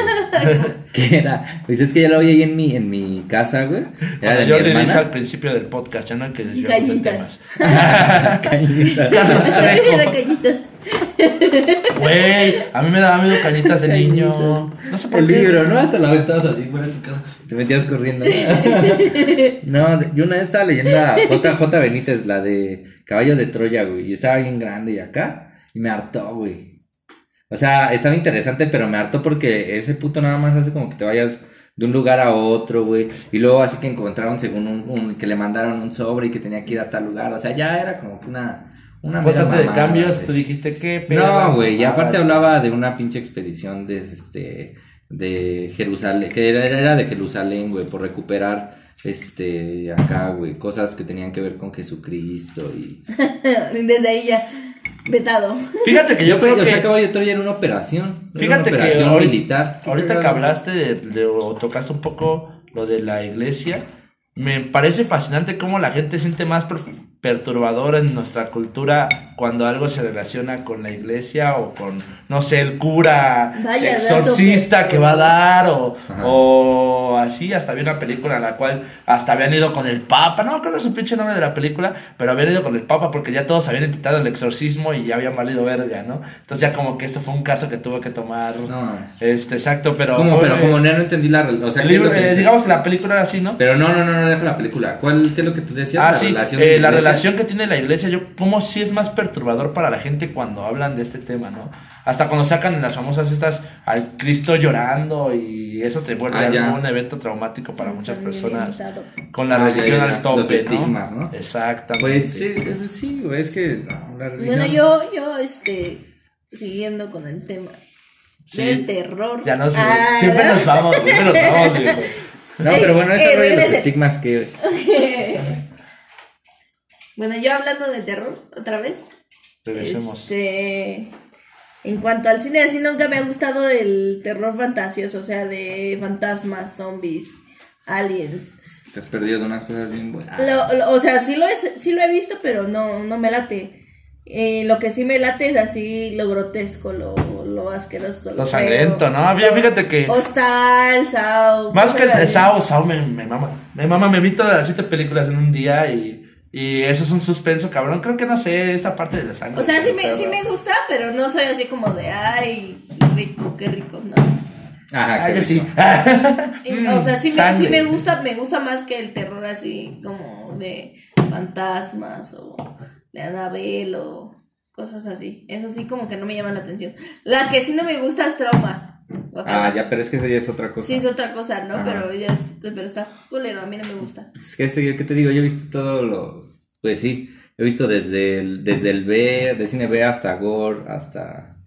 [0.94, 3.84] que era, pues es que ya lo vi ahí en mi, en mi casa, güey.
[4.22, 4.98] Era de yo mi le hermana.
[5.00, 7.40] al principio del podcast, ya no hay que desviarnos de Cañitas.
[7.58, 8.40] temas.
[8.42, 9.10] Cañita.
[9.12, 9.92] Carlos Trejo.
[9.94, 10.56] Era cañitas.
[12.00, 14.74] Güey, a mí me daba miedo cañitas de niño.
[14.92, 15.40] No sé por El qué.
[15.44, 15.78] libro, ¿no?
[15.78, 17.22] Hasta la aventabas así fuera de tu casa.
[17.50, 18.26] Te metías corriendo.
[19.64, 23.84] No, de- yo una vez estaba leyendo a JJ Benítez, la de Caballo de Troya,
[23.84, 24.08] güey.
[24.10, 25.48] Y estaba bien grande y acá.
[25.74, 26.80] Y me hartó, güey.
[27.50, 30.96] O sea, estaba interesante, pero me hartó porque ese puto nada más hace como que
[30.98, 31.38] te vayas
[31.76, 33.10] de un lugar a otro, güey.
[33.32, 36.40] Y luego así que encontraron según un, un- que le mandaron un sobre y que
[36.40, 37.34] tenía que ir a tal lugar.
[37.34, 40.26] O sea, ya era como que una, una Pues antes de mamada, cambios, güey.
[40.28, 41.08] tú dijiste que.
[41.10, 44.76] No, güey, y aparte hablaba de una pinche expedición de este
[45.10, 51.04] de Jerusalén, que era, era de Jerusalén, güey, por recuperar este acá, güey, cosas que
[51.04, 53.04] tenían que ver con Jesucristo y
[53.74, 54.48] Desde ahí ya,
[55.10, 55.56] vetado.
[55.86, 56.64] Fíjate que yo yo creo que.
[56.66, 59.82] que acabo yo todavía en una operación, era Fíjate una que ahorita, militar.
[59.86, 63.82] ahorita que hablaste de, de- o tocaste un poco lo de la iglesia,
[64.36, 66.78] me parece fascinante cómo la gente siente más per-
[67.22, 71.98] perturbador en nuestra cultura cuando algo se relaciona con la iglesia o con,
[72.28, 77.54] no sé, el cura Vaya exorcista que va a dar o, o así.
[77.54, 80.74] Hasta había una película en la cual hasta habían ido con el papa, no creo
[80.74, 83.32] que es un pinche nombre de la película, pero habían ido con el papa porque
[83.32, 86.22] ya todos habían intentado el exorcismo y ya habían valido verga, ¿no?
[86.42, 88.58] Entonces ya como que esto fue un caso que tuvo que tomar...
[88.58, 89.00] No.
[89.22, 90.18] Este, exacto, pero.
[90.18, 90.38] ¿Cómo?
[90.38, 92.30] fue- Pero como no, no entendí la o sea, el ¿qué es libro, lo que
[92.30, 93.58] eh, digamos que la película era así, ¿no?
[93.58, 94.98] Pero no, no, no, no deja la película.
[94.98, 96.04] ¿Cuál qué es lo que tú decías?
[96.06, 99.10] ah, sí, eh, de la relación que tiene la iglesia, yo, como sí es más
[99.30, 101.72] perturbador para la gente cuando hablan de este tema, ¿no?
[102.06, 106.74] Hasta cuando sacan en las famosas estas al Cristo llorando y eso te vuelve Ah,
[106.78, 109.04] un evento traumático para muchas Son personas limitado.
[109.32, 110.16] con la Ah, religión ya, ya.
[110.16, 111.30] al tope, Los estigmas, ¿no?
[111.34, 112.02] Exactamente.
[112.02, 115.98] Pues sí, eh, sí, güey, es que no, la religión Bueno, yo, yo, este,
[116.52, 117.72] siguiendo con el tema
[118.46, 118.64] Sí.
[118.66, 119.44] del terror.
[119.46, 120.54] Ya nos, Ah, siempre ¿no?
[120.54, 122.02] nos vamos, siempre nos vamos, viejo.
[122.60, 124.46] No, pero bueno, Eh, ese rollo de los estigmas que
[127.16, 129.06] bueno, yo hablando de terror, otra vez.
[129.66, 130.20] Regresemos.
[130.22, 131.08] Este,
[131.84, 135.98] en cuanto al cine, así nunca me ha gustado el terror fantasioso, o sea, de
[136.00, 137.30] fantasmas, zombies,
[137.86, 138.56] aliens.
[138.94, 140.40] te has perdido de unas cosas bien buenas.
[140.40, 143.30] Lo- lo- o sea, sí lo, he, sí lo he visto, pero no, no me
[143.32, 143.76] late.
[144.32, 148.30] Eh, lo que sí me late es así lo grotesco, lo, lo asqueroso.
[148.32, 148.46] Lo feo.
[148.46, 149.18] sangriento, ¿no?
[149.20, 151.74] Había- fíjate que- Hostal, Sao.
[151.74, 152.28] Más que el.
[152.28, 153.50] Sao, Sao me, me mama.
[153.74, 156.19] Me mama, me vi todas las siete películas en un día y,
[156.52, 158.02] y eso es un suspenso, cabrón.
[158.02, 159.62] Creo que no sé, esta parte de la sangre.
[159.62, 162.78] O sea, sí me, sí me gusta, pero no soy así como de, ay,
[163.16, 164.16] rico, qué rico, no.
[164.92, 165.62] Ajá, Ah, qué que sí.
[166.98, 170.56] O sea, sí me, sí me gusta, me gusta más que el terror así como
[170.58, 170.96] de
[171.30, 172.56] fantasmas o
[173.14, 174.32] de Annabelle o
[174.72, 175.46] cosas así.
[175.48, 176.96] Eso sí como que no me llama la atención.
[177.24, 178.89] La que sí no me gusta es trauma.
[179.48, 180.88] Ah, ya, pero es que eso ya es otra cosa.
[180.88, 181.76] Sí es otra cosa, ¿no?
[181.76, 181.84] Ajá.
[181.86, 184.32] Pero ya es- pero está culero, a mí no me gusta.
[184.36, 185.32] Es que este, ¿qué te digo?
[185.32, 186.46] Yo he visto todo lo.
[186.82, 191.58] Pues sí, he visto desde el, desde el B, de cine B hasta Gore, hasta.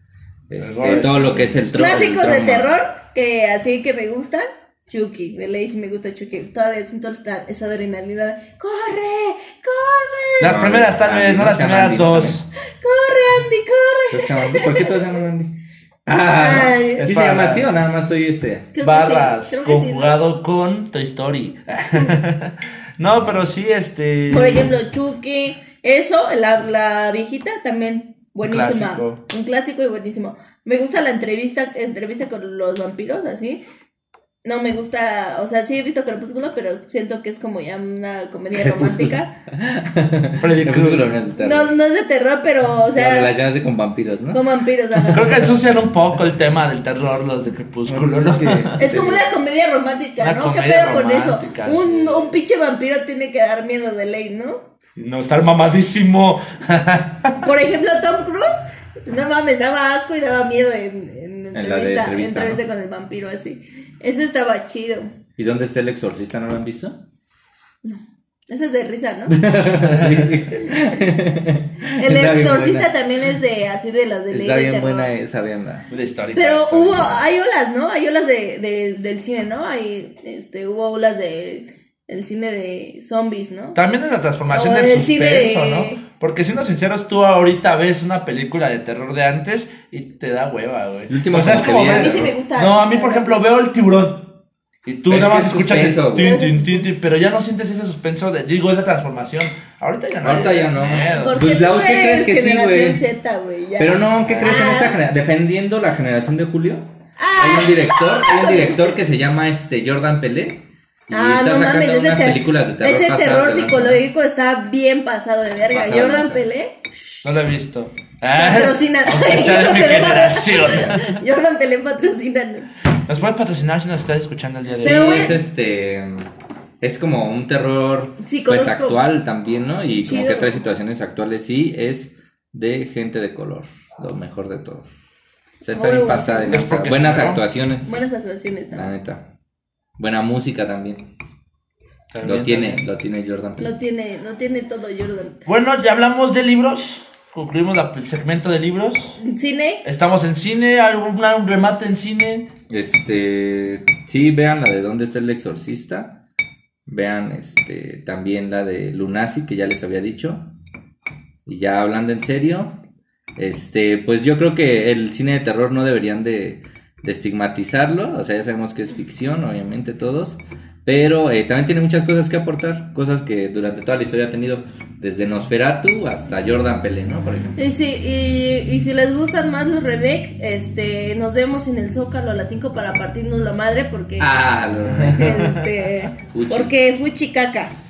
[0.50, 0.96] Este, gore.
[0.96, 2.80] todo lo que es el tro- el Clásicos de terror
[3.14, 4.42] que así que me gustan.
[4.90, 6.50] Chucky, de ley sí me gusta Chucky.
[6.52, 8.36] Todavía siento esta, esa adrenalina.
[8.58, 9.36] ¡Corre!
[9.64, 10.42] ¡Corre!
[10.42, 12.44] Las No, primeras tal vez, no las primeras dos.
[12.82, 13.56] ¡Corre, Andy!
[13.64, 14.60] ¡Corre!
[14.64, 15.61] ¿Por qué todos se llaman Andy?
[16.06, 16.96] Ah, Ay.
[17.06, 18.62] ¿sí Es se llama así o nada más soy este?
[18.72, 19.92] Creo que Barras, sí, creo que sí, ¿no?
[19.92, 21.56] conjugado con Toy Story.
[22.98, 24.30] no, pero sí, este.
[24.32, 25.56] Por ejemplo, Chucky.
[25.82, 28.94] Eso, la, la viejita también buenísima.
[28.94, 29.24] clásico.
[29.36, 30.36] Un clásico y buenísimo.
[30.64, 33.64] Me gusta la entrevista, entrevista con los vampiros, así.
[34.44, 37.76] No me gusta, o sea, sí he visto Crepúsculo, pero siento que es como ya
[37.76, 39.36] una comedia romántica.
[40.42, 41.64] Crepúsculo no es de terror.
[41.64, 44.32] No, no es de terror, pero, o sea, relacionaste con vampiros, ¿no?
[44.32, 44.90] con vampiros.
[44.90, 45.14] ajá.
[45.14, 48.36] Creo que ensucian un poco el tema del terror los de Crepúsculo, ¿no?
[48.80, 50.52] Es como una comedia romántica, Una ¿no?
[50.52, 51.40] ¿Qué pedo con eso?
[51.68, 54.72] Un, un pinche vampiro tiene que dar miedo de ley, ¿no?
[54.96, 56.42] No, estar mamadísimo.
[57.46, 61.76] Por ejemplo, Tom Cruise, no mames, daba asco y daba miedo en, en En la
[61.76, 62.68] de entrevista, entrevista, entrevista ¿no?
[62.74, 63.78] con el vampiro así.
[64.02, 65.02] Eso estaba chido.
[65.36, 66.40] ¿Y dónde está el exorcista?
[66.40, 66.92] ¿No lo han visto?
[68.48, 69.26] Eso es de risa, ¿no?
[69.36, 70.16] sí.
[72.02, 74.82] El Está exorcista también es de así de las de ley Está bien terror.
[74.90, 75.86] buena esa, veanla.
[75.90, 76.34] La historia.
[76.34, 77.88] Pero hubo, hay olas, ¿no?
[77.90, 79.64] Hay olas de, de- del cine, ¿no?
[79.66, 81.66] Hay, este, hubo olas de
[82.08, 83.72] el cine de zombies, ¿no?
[83.72, 86.01] También es la transformación O del el cine suspenso, de- ¿no?
[86.22, 90.52] Porque siendo sinceros, tú ahorita ves una película de terror de antes y te da
[90.54, 91.08] hueva, güey.
[91.08, 92.62] El último o sea, es como A mí sí me gusta.
[92.62, 94.22] No, a mí, por ejemplo, veo el tiburón.
[94.86, 96.38] Y tú nada más es escuchas el suspenso, tin, güey.
[96.52, 99.42] tin, tin, tin, pero ya no sientes ese suspenso de, digo, esa transformación.
[99.80, 100.30] Ahorita ya no.
[100.30, 101.24] Ahorita ya no.
[101.24, 102.96] Porque Pues, tú Lau, ¿qué crees eres que sí, generación güey?
[102.96, 103.66] Z, güey.
[103.76, 104.72] Pero no, ¿qué crees en Ah.
[104.74, 105.14] esta generación?
[105.26, 106.76] Defendiendo la generación de Julio.
[107.18, 107.24] Ah.
[107.58, 110.60] Hay un director, hay un director que se llama este Jordan Pelé.
[111.12, 112.72] Y Ah, no mames, ese, unas ter- películas de
[113.14, 115.80] terror ese psicológico está bien pasado de verga.
[115.82, 116.30] Pasado Jordan.
[116.30, 116.70] Pelé,
[117.26, 117.92] No lo he visto.
[118.20, 119.04] Patrocina.
[119.74, 120.70] Mi generación.
[121.26, 122.72] Jordan Pelé patrocina.
[123.08, 125.18] Nos puede patrocinar si nos estás escuchando el día de hoy.
[125.18, 126.02] Es este.
[126.80, 128.12] Es como un terror
[128.46, 129.84] pues actual también, ¿no?
[129.84, 131.44] Y como que trae situaciones actuales.
[131.44, 132.12] Sí, es
[132.52, 133.64] de gente de color.
[134.02, 134.82] Lo mejor de todo.
[135.60, 136.20] O sea, está Muy bien bueno.
[136.20, 136.40] pasada.
[136.40, 136.68] de Es lanza.
[136.68, 137.88] porque es Buenas actuaciones.
[137.88, 138.98] Buenas actuaciones La también.
[138.98, 139.28] neta.
[140.02, 141.14] Buena música también.
[142.12, 142.86] También, lo tiene, también.
[142.88, 143.70] lo tiene Jordan Peele.
[143.70, 145.36] Lo tiene, lo tiene todo Jordan.
[145.46, 147.02] Bueno, ya hablamos de libros.
[147.32, 148.92] Concluimos la- el segmento de libros.
[149.36, 149.76] ¿Cine?
[149.86, 152.48] Estamos en cine, algún un remate en cine.
[152.68, 156.24] Este, sí, vean la de ¿Dónde está el exorcista?
[156.84, 160.52] Vean este también la de Lunacy, que ya les había dicho.
[161.46, 162.72] Y ya hablando en serio,
[163.38, 166.64] este, pues yo creo que el cine de terror no deberían de,
[167.02, 170.36] de estigmatizarlo, o sea, ya sabemos que es ficción, obviamente todos,
[170.84, 174.30] pero eh, también tiene muchas cosas que aportar, cosas que durante toda la historia ha
[174.30, 174.58] tenido,
[174.98, 177.20] desde Nosferatu hasta Jordan Pelé, ¿no?
[177.20, 177.64] Por ejemplo.
[177.64, 181.92] Y si, y, y si les gustan más los remake, este, nos vemos en el
[181.92, 184.18] Zócalo a las 5 para partirnos la madre porque...
[184.20, 184.88] Ah, lo-
[185.44, 186.48] Este, Fuchi.
[186.48, 187.68] porque fuchicaca.
[187.68, 187.81] Fuchi.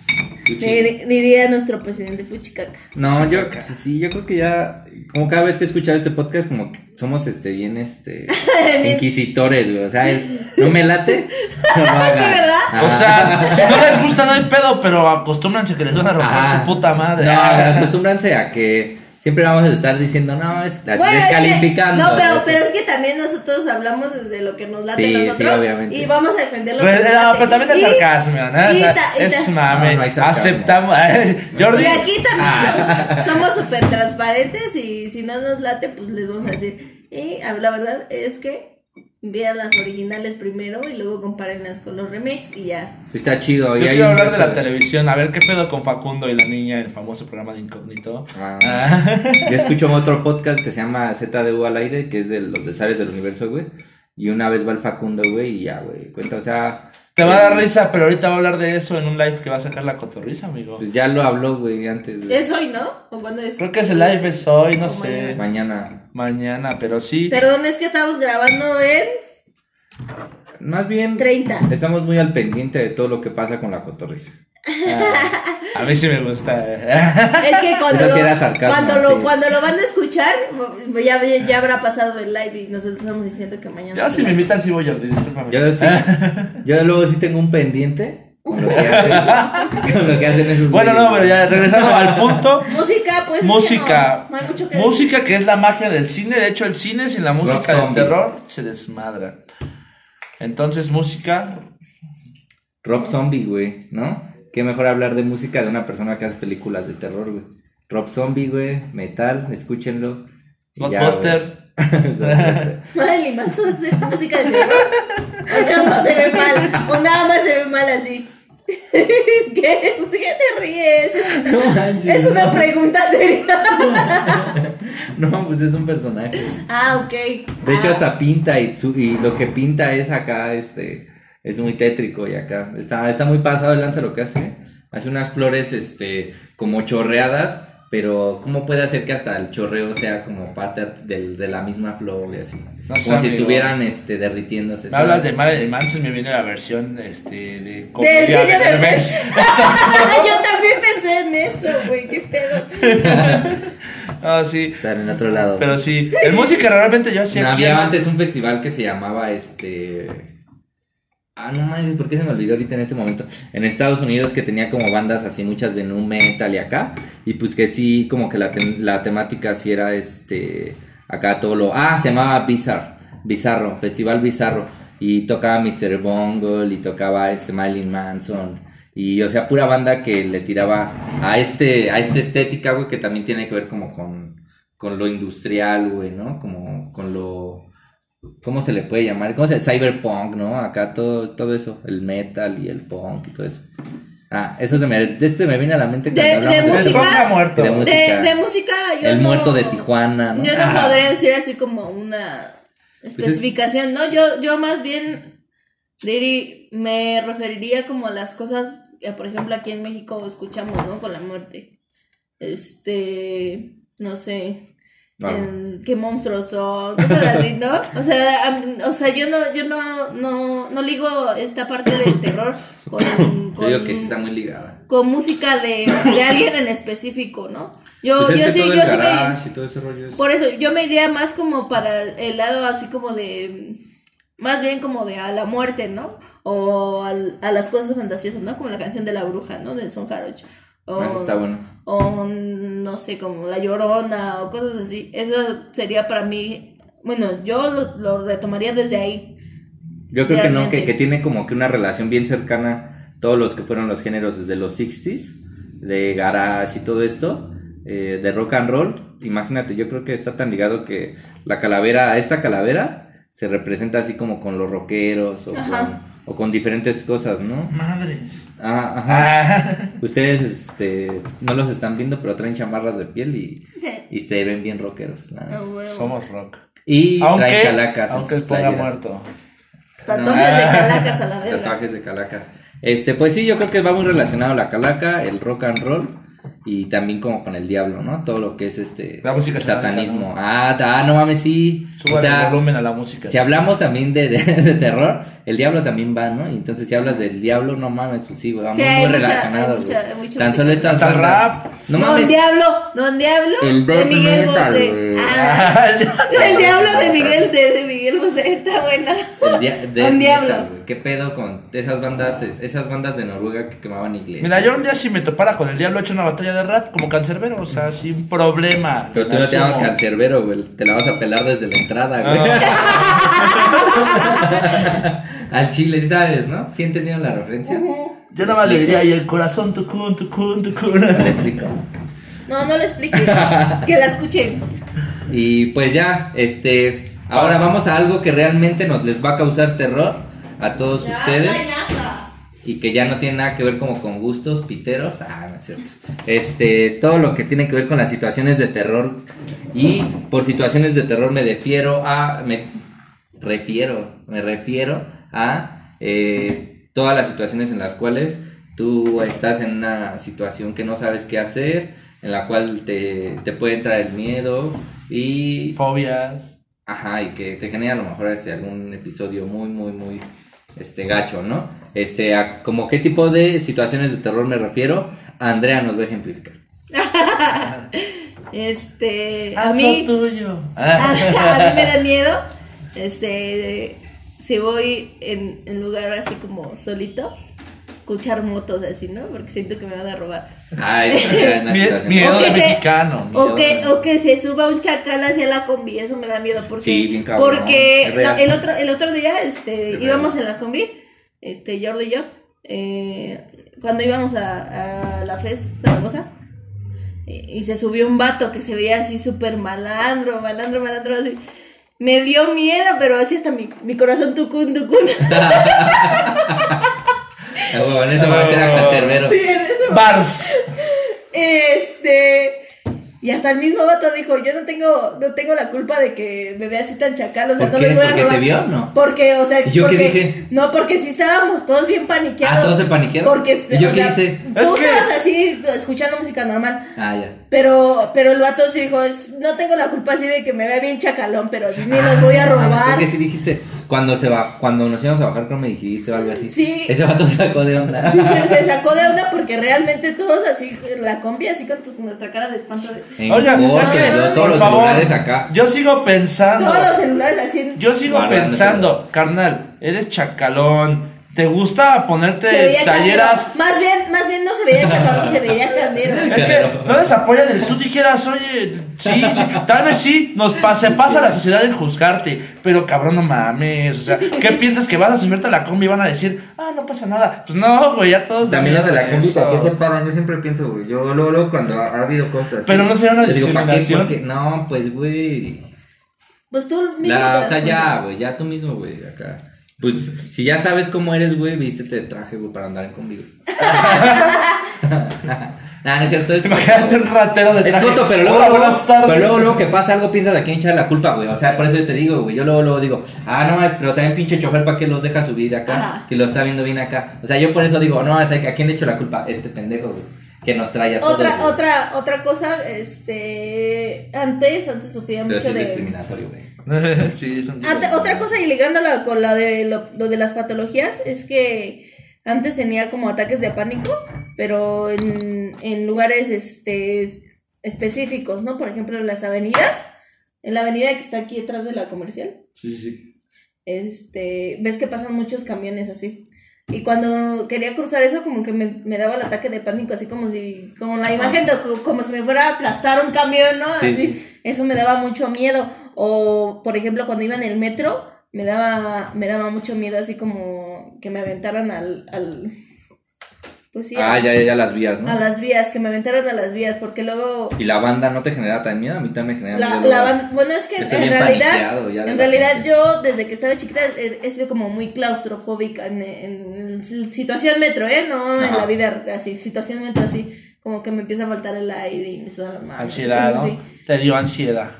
[0.46, 2.72] Dir- Diría nuestro presidente fuchicaca.
[2.96, 3.40] No, yo
[3.74, 6.80] sí, yo creo que ya, como cada vez que he escuchado este podcast, como que
[6.96, 8.26] somos este bien este
[8.92, 9.84] inquisitores, güey.
[9.84, 11.26] O sea, es, no me late.
[11.74, 11.82] No.
[11.84, 12.58] ¿verdad?
[12.72, 12.82] Ah.
[12.84, 16.10] O sea, si no les gusta, no hay pedo, pero acostúmbranse que les van a
[16.12, 16.58] romper Ajá.
[16.60, 17.24] su puta madre.
[17.24, 22.02] No, acostúmbranse a que siempre vamos a estar diciendo, no, es, Bueno, es que- descalificando.
[22.04, 25.04] no, pero, Es que- pero es que también nosotros hablamos desde lo que nos late
[25.04, 25.60] Sí, nosotros.
[25.60, 25.94] obviamente.
[25.96, 27.38] Y vamos a defender lo Pero, que nos no, late.
[27.38, 28.66] pero también es Y- sarcasmo, ¿no?
[28.68, 29.94] O y sea, ta- y es mame.
[29.94, 30.24] No, no.
[30.24, 30.96] Aceptamos.
[31.58, 31.82] Jordi.
[31.82, 33.06] Y aquí también Ah.
[33.22, 37.06] somos- somos súper transparentes y si no nos late, pues les vamos a decir.
[37.10, 38.71] Y a- la verdad es que
[39.24, 42.98] vean las originales primero y luego compárenlas con los remakes y ya.
[43.14, 43.76] Está chido.
[43.76, 46.28] Yo y hay quiero un hablar de la televisión, a ver qué pedo con Facundo
[46.28, 48.26] y la niña, el famoso programa de Incógnito.
[48.38, 48.58] Ah.
[48.62, 49.20] Ah.
[49.50, 52.98] Yo escucho otro podcast que se llama ZDU al aire, que es de los desaires
[52.98, 53.66] del universo, güey.
[54.16, 56.10] Y una vez va el Facundo, güey, y ya, güey.
[56.10, 56.91] Cuenta, o sea.
[57.14, 59.40] Te va a dar risa, pero ahorita va a hablar de eso en un live
[59.42, 60.78] que va a sacar la cotorriza, amigo.
[60.78, 62.24] Pues ya lo habló, güey, antes.
[62.24, 62.34] güey.
[62.34, 62.90] ¿Es hoy, no?
[63.10, 63.58] ¿O cuándo es?
[63.58, 65.34] Creo que ese live es hoy, no O sé.
[65.36, 66.08] Mañana.
[66.14, 67.28] Mañana, pero sí.
[67.28, 69.04] Perdón, es que estamos grabando en
[70.60, 71.18] Más bien.
[71.18, 71.60] 30.
[71.70, 74.32] Estamos muy al pendiente de todo lo que pasa con la cotorriza.
[75.74, 76.74] A mí sí me gusta.
[76.74, 79.22] Es que cuando, sí lo, sarcasmo, cuando, lo, sí.
[79.22, 80.32] cuando lo van a escuchar,
[81.04, 84.00] ya, ya habrá pasado el live y nosotros estamos diciendo que mañana.
[84.00, 85.50] Yo si me invitan, sí voy, Jordi, discúlpame.
[85.50, 85.86] Yo sí.
[86.64, 90.70] yo luego sí tengo un pendiente con lo que hacen, con lo que hacen esos.
[90.70, 92.64] Bueno, no, pero ya regresando al punto.
[92.70, 93.42] Música, pues.
[93.42, 94.26] Música.
[94.30, 96.38] no, no hay mucho que música que es la magia del cine.
[96.38, 98.02] De hecho, el cine sin la música del zombie.
[98.02, 99.44] terror se desmadra.
[100.38, 101.58] Entonces, música.
[102.84, 104.31] Rob Zombie, güey, ¿no?
[104.52, 107.44] Qué mejor hablar de música de una persona que hace películas de terror, güey.
[107.88, 110.24] Rob Zombie, güey, metal, escúchenlo.
[110.76, 111.52] Ghostbusters.
[112.94, 114.72] Marilyn Manson hace música de terror.
[115.58, 116.86] O nada más se ve mal.
[116.90, 118.28] O nada más se ve mal así.
[118.92, 119.96] ¿Qué?
[119.98, 121.14] ¿Por qué te ríes?
[121.14, 122.52] Es una, No manches, es una no.
[122.52, 123.44] pregunta seria.
[125.18, 126.40] No, pues es un personaje.
[126.68, 127.12] Ah, ok.
[127.12, 131.08] De hecho, Ah, hasta pinta y lo que pinta es acá, este,
[131.44, 132.72] es muy tétrico y acá.
[132.78, 134.52] Está, está muy pasado el lanza lo que hace.
[134.90, 140.22] Hace unas flores, este, como chorreadas, pero ¿cómo puede hacer que hasta el chorreo sea
[140.24, 142.58] como parte del- de la misma flor y así?
[142.88, 143.34] No sé, como si amigo.
[143.34, 144.90] estuvieran, este, derritiéndose.
[144.90, 148.46] Me hablas de Marilyn Manson y me viene la versión este, de Del genio de
[148.46, 149.14] de Derbez.
[149.34, 152.08] Yo también pensé en eso, güey.
[152.08, 153.56] ¿Qué pedo?
[154.24, 154.72] Ah, sí.
[154.74, 155.56] Estar en otro lado.
[155.58, 156.12] Pero sí.
[156.22, 157.38] En música realmente yo No, aquí.
[157.64, 160.06] había antes un festival que se llamaba este.
[161.34, 163.24] Ah, no mames, ¿por qué se me olvidó ahorita en este momento?
[163.54, 166.94] En Estados Unidos que tenía como bandas así, muchas de nu metal y acá.
[167.24, 170.74] Y pues que sí, como que la, la temática sí era este.
[171.08, 171.74] Acá todo lo.
[171.74, 172.96] Ah, se llamaba Bizarro.
[173.24, 174.66] Bizarro, Festival Bizarro.
[175.00, 175.98] Y tocaba Mr.
[176.02, 178.60] Bungle y tocaba este Marilyn Manson.
[178.94, 180.92] Y o sea, pura banda que le tiraba
[181.22, 184.36] a este, a esta estética, güey, que también tiene que ver como con,
[184.76, 186.38] con lo industrial, güey, ¿no?
[186.38, 187.71] Como con lo
[188.42, 189.34] ¿cómo se le puede llamar?
[189.34, 190.58] ¿Cómo se cyberpunk, ¿no?
[190.58, 193.62] Acá todo todo eso, el metal y el punk y todo eso.
[194.30, 196.86] Ah, eso se me de este me viene a la mente De- cuando de hablamos
[196.86, 197.28] El música.
[197.28, 197.62] muerto.
[197.62, 198.22] De De, música.
[198.22, 200.42] de música, yo el no- muerto de Tijuana, ¿no?
[200.42, 200.82] Yo no Ah.
[200.86, 202.52] podría decir así como una
[203.02, 204.10] Pues especificación, ¿no?
[204.10, 205.38] Yo, yo más bien
[206.02, 210.98] dirí, me referiría como a las cosas que, por ejemplo, aquí en México escuchamos, ¿no?
[210.98, 211.80] Con la muerte.
[212.38, 214.71] Este, no sé,
[215.24, 215.36] Ah.
[215.36, 217.70] en qué monstruos son, cosas así, ¿no?
[217.98, 222.54] O sea, o sea, yo no, yo no, no, no ligo esta parte del terror
[222.90, 223.02] con,
[223.54, 224.78] con, digo que sí está muy ligada.
[224.86, 227.72] con música de, de alguien en específico, ¿no?
[228.02, 230.30] Yo, Pues es yo sí, yo sí me, garage y todo ese rollo es- por
[230.32, 233.76] eso, yo me iría más como para el lado así como de.
[234.38, 236.18] Más bien como de a la muerte, ¿no?
[236.42, 238.56] O al- a las cosas fantasiosas, ¿no?
[238.58, 239.76] Como la canción de la bruja, ¿no?
[239.76, 240.46] De Son Jarocho.
[240.86, 241.58] O, Ah, Eso está bueno.
[241.84, 245.10] o no sé, como La Llorona o cosas así.
[245.14, 245.34] Eso
[245.72, 246.76] sería para mí.
[247.04, 249.38] Bueno, yo lo, lo retomaría desde ahí.
[250.10, 253.54] Yo creo que no, que, que tiene como que una relación bien cercana todos los
[253.54, 257.50] que fueron los géneros desde los 60s, de garage y todo esto,
[257.86, 259.16] eh, de rock and roll.
[259.22, 264.14] Imagínate, yo creo que está tan ligado que la calavera, esta calavera, se representa así
[264.14, 265.86] como con los rockeros o, Ajá.
[265.86, 267.68] con, o con diferentes cosas, ¿no?
[267.72, 268.44] Madres.
[268.60, 269.78] Ah, ajá.
[270.00, 273.66] Ustedes este, no los están viendo, pero traen chamarras de piel y,
[274.10, 275.32] y se ven bien rockeros.
[275.38, 275.60] Ah.
[275.96, 276.56] Somos rock.
[276.86, 278.10] Y Aunque, traen calacas.
[278.12, 279.22] aunque ponga muerto.
[280.06, 281.58] Tatuajes de calacas a la verga.
[281.58, 282.46] Tatuajes de calacas.
[282.82, 286.21] Este, pues sí, yo creo que va muy relacionado la calaca, el rock and roll
[286.64, 288.22] y también como con el diablo, ¿no?
[288.24, 290.34] Todo lo que es este La música satanismo.
[290.38, 291.88] Ah, ah, no mames, sí.
[292.00, 293.30] Suba o sea, el volumen a la música.
[293.30, 296.48] si hablamos también de, de, de terror, el diablo también va, ¿no?
[296.48, 299.06] Y entonces si hablas del diablo, no mames, pues sí, va Sí, muy, hay muy
[299.18, 299.74] mucha- relacionado.
[299.74, 300.12] hay mucha- güey.
[300.12, 301.66] hay mucha Tan solo estas Hasta rap.
[301.88, 302.28] No Don mames.
[302.28, 305.16] Diablo, Don Diablo El de death Miguel metal, Bosé.
[305.38, 305.86] Ah,
[306.50, 309.12] el Diablo de Miguel de, de Miguel Bosé está buena.
[309.54, 310.48] El dia- Don Diablo.
[310.48, 310.86] metal, güey.
[310.86, 314.42] ¿Qué pedo con esas bandas, es- esas bandas de Noruega que quemaban iglesias?
[314.42, 316.62] Mira, yo un día si me topara con el diablo he hecho una batalla de
[316.64, 319.10] rap como cancerbero, o sea, sin problema.
[319.14, 320.62] Pero tú no te llamas cancerbero, güey.
[320.62, 322.52] Te la vas a pelar desde la entrada, güey.
[325.52, 326.66] Al chile, ¿sí ¿sabes, no?
[326.72, 327.78] ¿Sí entendieron la referencia?
[328.34, 330.98] Yo nada más le diría, y el corazón tucún, tucún, tucún.
[331.00, 331.66] ¿Me explico?
[332.48, 333.20] No, no lo expliques.
[333.86, 334.60] que la escuchen.
[335.30, 337.10] Y pues ya, este.
[337.28, 340.16] Ahora vamos a algo que realmente nos les va a causar terror
[340.62, 341.50] a todos ustedes.
[342.64, 345.20] Y que ya no tiene nada que ver como con gustos piteros.
[345.20, 345.90] Ah, no es cierto.
[346.26, 349.16] Este, todo lo que tiene que ver con las situaciones de terror.
[349.74, 352.42] Y por situaciones de terror me refiero a.
[352.46, 352.64] Me
[353.40, 354.14] refiero.
[354.28, 358.38] Me refiero a eh, todas las situaciones en las cuales
[358.76, 361.94] tú estás en una situación que no sabes qué hacer.
[362.22, 364.72] En la cual te, te puede entrar el miedo.
[365.10, 366.60] Y Fobias.
[366.86, 370.20] Ajá, y que te genera a lo mejor este, algún episodio muy, muy, muy
[370.78, 371.64] este, gacho, ¿no?
[371.94, 376.04] Este, a como qué tipo de situaciones de terror me refiero, Andrea nos va a
[376.04, 376.54] ejemplificar.
[378.52, 380.58] Este, a Haz lo mí, tuyo.
[380.76, 382.38] a, a mí me da miedo.
[382.94, 383.96] Este,
[384.36, 387.34] si voy en un lugar así como solito,
[387.92, 389.22] escuchar motos así, ¿no?
[389.26, 390.61] Porque siento que me van a robar.
[390.80, 391.10] Ay,
[392.08, 393.28] miedo O que de se- mexicano.
[393.34, 396.40] O Miedo, que, o que se suba un chacal hacia la combi, eso me da
[396.40, 400.34] miedo porque Sí, bien cabrón, porque no, el otro el otro día este Es íbamos
[400.36, 400.90] en la combi,
[401.40, 402.20] este Jordi y yo,
[402.64, 403.40] eh,
[403.80, 406.24] cuando íbamos a, a la FES Zaragoza
[407.26, 411.36] y, y se subió un vato que se veía así súper malandro, malandro, malandro así.
[411.98, 414.98] Me dio miedo, pero así hasta mi, mi corazón tucun, tucun.
[417.74, 419.30] Ah, bueno, en ese momento era cancerbero.
[419.30, 420.52] Sí, en ese Bars.
[423.22, 423.28] Este.
[423.28, 426.54] Y hasta el mismo vato dijo, yo no tengo, no tengo la culpa de que
[426.60, 427.88] me vea así tan chacal, o sea, ¿Por no qué?
[427.88, 428.40] me voy a ¿Porque te robar.
[428.40, 428.60] vio?
[428.68, 428.94] No.
[428.94, 430.46] Porque, o sea, ¿Y yo qué dije?
[430.50, 432.58] No, porque si estábamos todos bien paniqueados.
[432.60, 433.34] Ah, ¿todos se paniquearon?
[433.34, 434.38] Porque, ¿Y yo o qué sea, hice?
[434.54, 436.86] Tú Es que- estabas así, escuchando música normal.
[436.96, 437.32] Ah, ya.
[437.50, 440.66] Pero, pero el vato sí dijo, "Es- no tengo la culpa así de que me
[440.66, 442.98] vea bien chacalón, pero así ni los voy a Ah, robar.
[442.98, 446.12] Que sí dijiste, cuando se va, cuando nos íbamos a bajar, creo que me dijiste
[446.12, 446.48] o algo así.
[446.48, 446.86] Sí.
[446.88, 448.10] Ese vato se sacó de onda.
[448.10, 451.94] Sí, se, se sacó de onda porque realmente todos así, la combi así con tu-
[452.02, 452.88] nuestra cara de espanto.
[452.90, 455.48] de- Corto, es que, todos por los favor, celulares acá.
[455.52, 456.64] Yo sigo pensando.
[456.64, 457.74] Todos los celulares así.
[457.78, 461.11] Yo sigo pensando, carnal, eres chacalón.
[461.34, 463.44] ¿Te gusta ponerte se veía talleras?
[463.44, 463.58] candero.
[463.70, 466.14] Más bien, más bien no se veía chacalón, se veía candero.
[466.36, 470.52] Es que no les apoyan el tú dijeras, oye, sí, sí, tal vez sí, nos
[470.52, 474.86] pa- se pasa la sociedad en juzgarte, pero cabrón, no mames, o sea, ¿qué piensas
[474.86, 477.44] que vas a subirte a la combi y van a decir, ah, no pasa nada?
[477.46, 479.28] Pues no, güey, ya todos También los de la combi.
[479.28, 480.04] ¿para qué se paran?
[480.04, 480.86] Yo siempre pienso, güey.
[480.86, 482.64] Yo luego, luego cuando ha, ha habido cosas.
[482.66, 483.78] Pero no será una les digo, ¿para qué?
[483.78, 484.06] discriminación.
[484.06, 485.62] Porque- No, pues, güey.
[486.50, 487.18] Pues tú mismo.
[487.18, 489.48] La- o sea, ya, güey, ya tú mismo, güey, acá.
[489.82, 489.96] Pues,
[490.30, 493.18] si ya sabes cómo eres, güey, vístete de traje, güey, para andar en güey.
[495.84, 497.88] Nah, no es cierto, es Imagínate un ratero de Es traje.
[497.88, 499.06] coto, pero luego, Hola, luego, buenas tardes.
[499.08, 501.26] pero luego, luego que pasa algo, piensas a quién echar la culpa, güey.
[501.26, 502.36] O sea, por eso yo te digo, güey.
[502.36, 505.26] Yo luego, luego digo, ah, no, es- pero también pinche chofer, ¿para qué los deja
[505.26, 505.76] subir de acá?
[505.76, 506.06] Ajá.
[506.08, 507.14] Si lo está viendo bien acá.
[507.20, 509.24] O sea, yo por eso digo, no, o sea, ¿a quién le echo la culpa?
[509.26, 510.02] Este pendejo, güey.
[510.44, 511.14] Que nos trae a todos.
[511.14, 511.50] Otra, güey.
[511.52, 514.08] otra, otra cosa, este.
[514.12, 515.60] Antes, antes sufría Pero mucho es de.
[515.60, 516.42] discriminatorio, güey.
[517.16, 521.24] sí, Ante- otra cosa y ligándola con la de lo, lo de las patologías es
[521.24, 521.90] que
[522.24, 523.90] antes tenía como ataques de pánico,
[524.36, 527.22] pero en, en lugares este es-
[527.62, 528.58] específicos, ¿no?
[528.58, 529.84] Por ejemplo, en las avenidas,
[530.42, 533.14] en la avenida que está aquí detrás de la comercial, Sí, sí, sí.
[533.66, 536.24] este, ves que pasan muchos camiones así.
[536.68, 540.06] Y cuando quería cruzar eso, como que me, me daba el ataque de pánico, así
[540.06, 543.58] como si, como la imagen de co- como si me fuera a aplastar un camión,
[543.58, 543.66] ¿no?
[543.80, 544.38] Sí, Así, sí.
[544.44, 545.68] Eso me daba mucho miedo.
[545.94, 550.14] O, por ejemplo, cuando iba en el metro, me daba, me daba mucho miedo así
[550.16, 552.50] como que me aventaran al, al
[553.72, 555.10] pues sí, Ah, a, ya, ya, ya las vías, ¿no?
[555.10, 558.22] a las vías, que me aventaran a las vías, porque luego Y la banda no
[558.22, 559.90] te genera tan miedo, a mí también me genera la, miedo.
[559.90, 562.68] la bueno, es que Estoy en realidad, en realidad gente.
[562.68, 567.88] yo desde que estaba chiquita he, he sido como muy claustrofóbica en, en situación metro,
[567.88, 568.04] ¿eh?
[568.10, 571.70] No en la vida así, situación metro así, como que me empieza a faltar el
[571.70, 572.82] aire y me sudan las manos.
[572.82, 573.58] Ansiedad, ¿no?
[573.86, 574.70] Te dio ansiedad.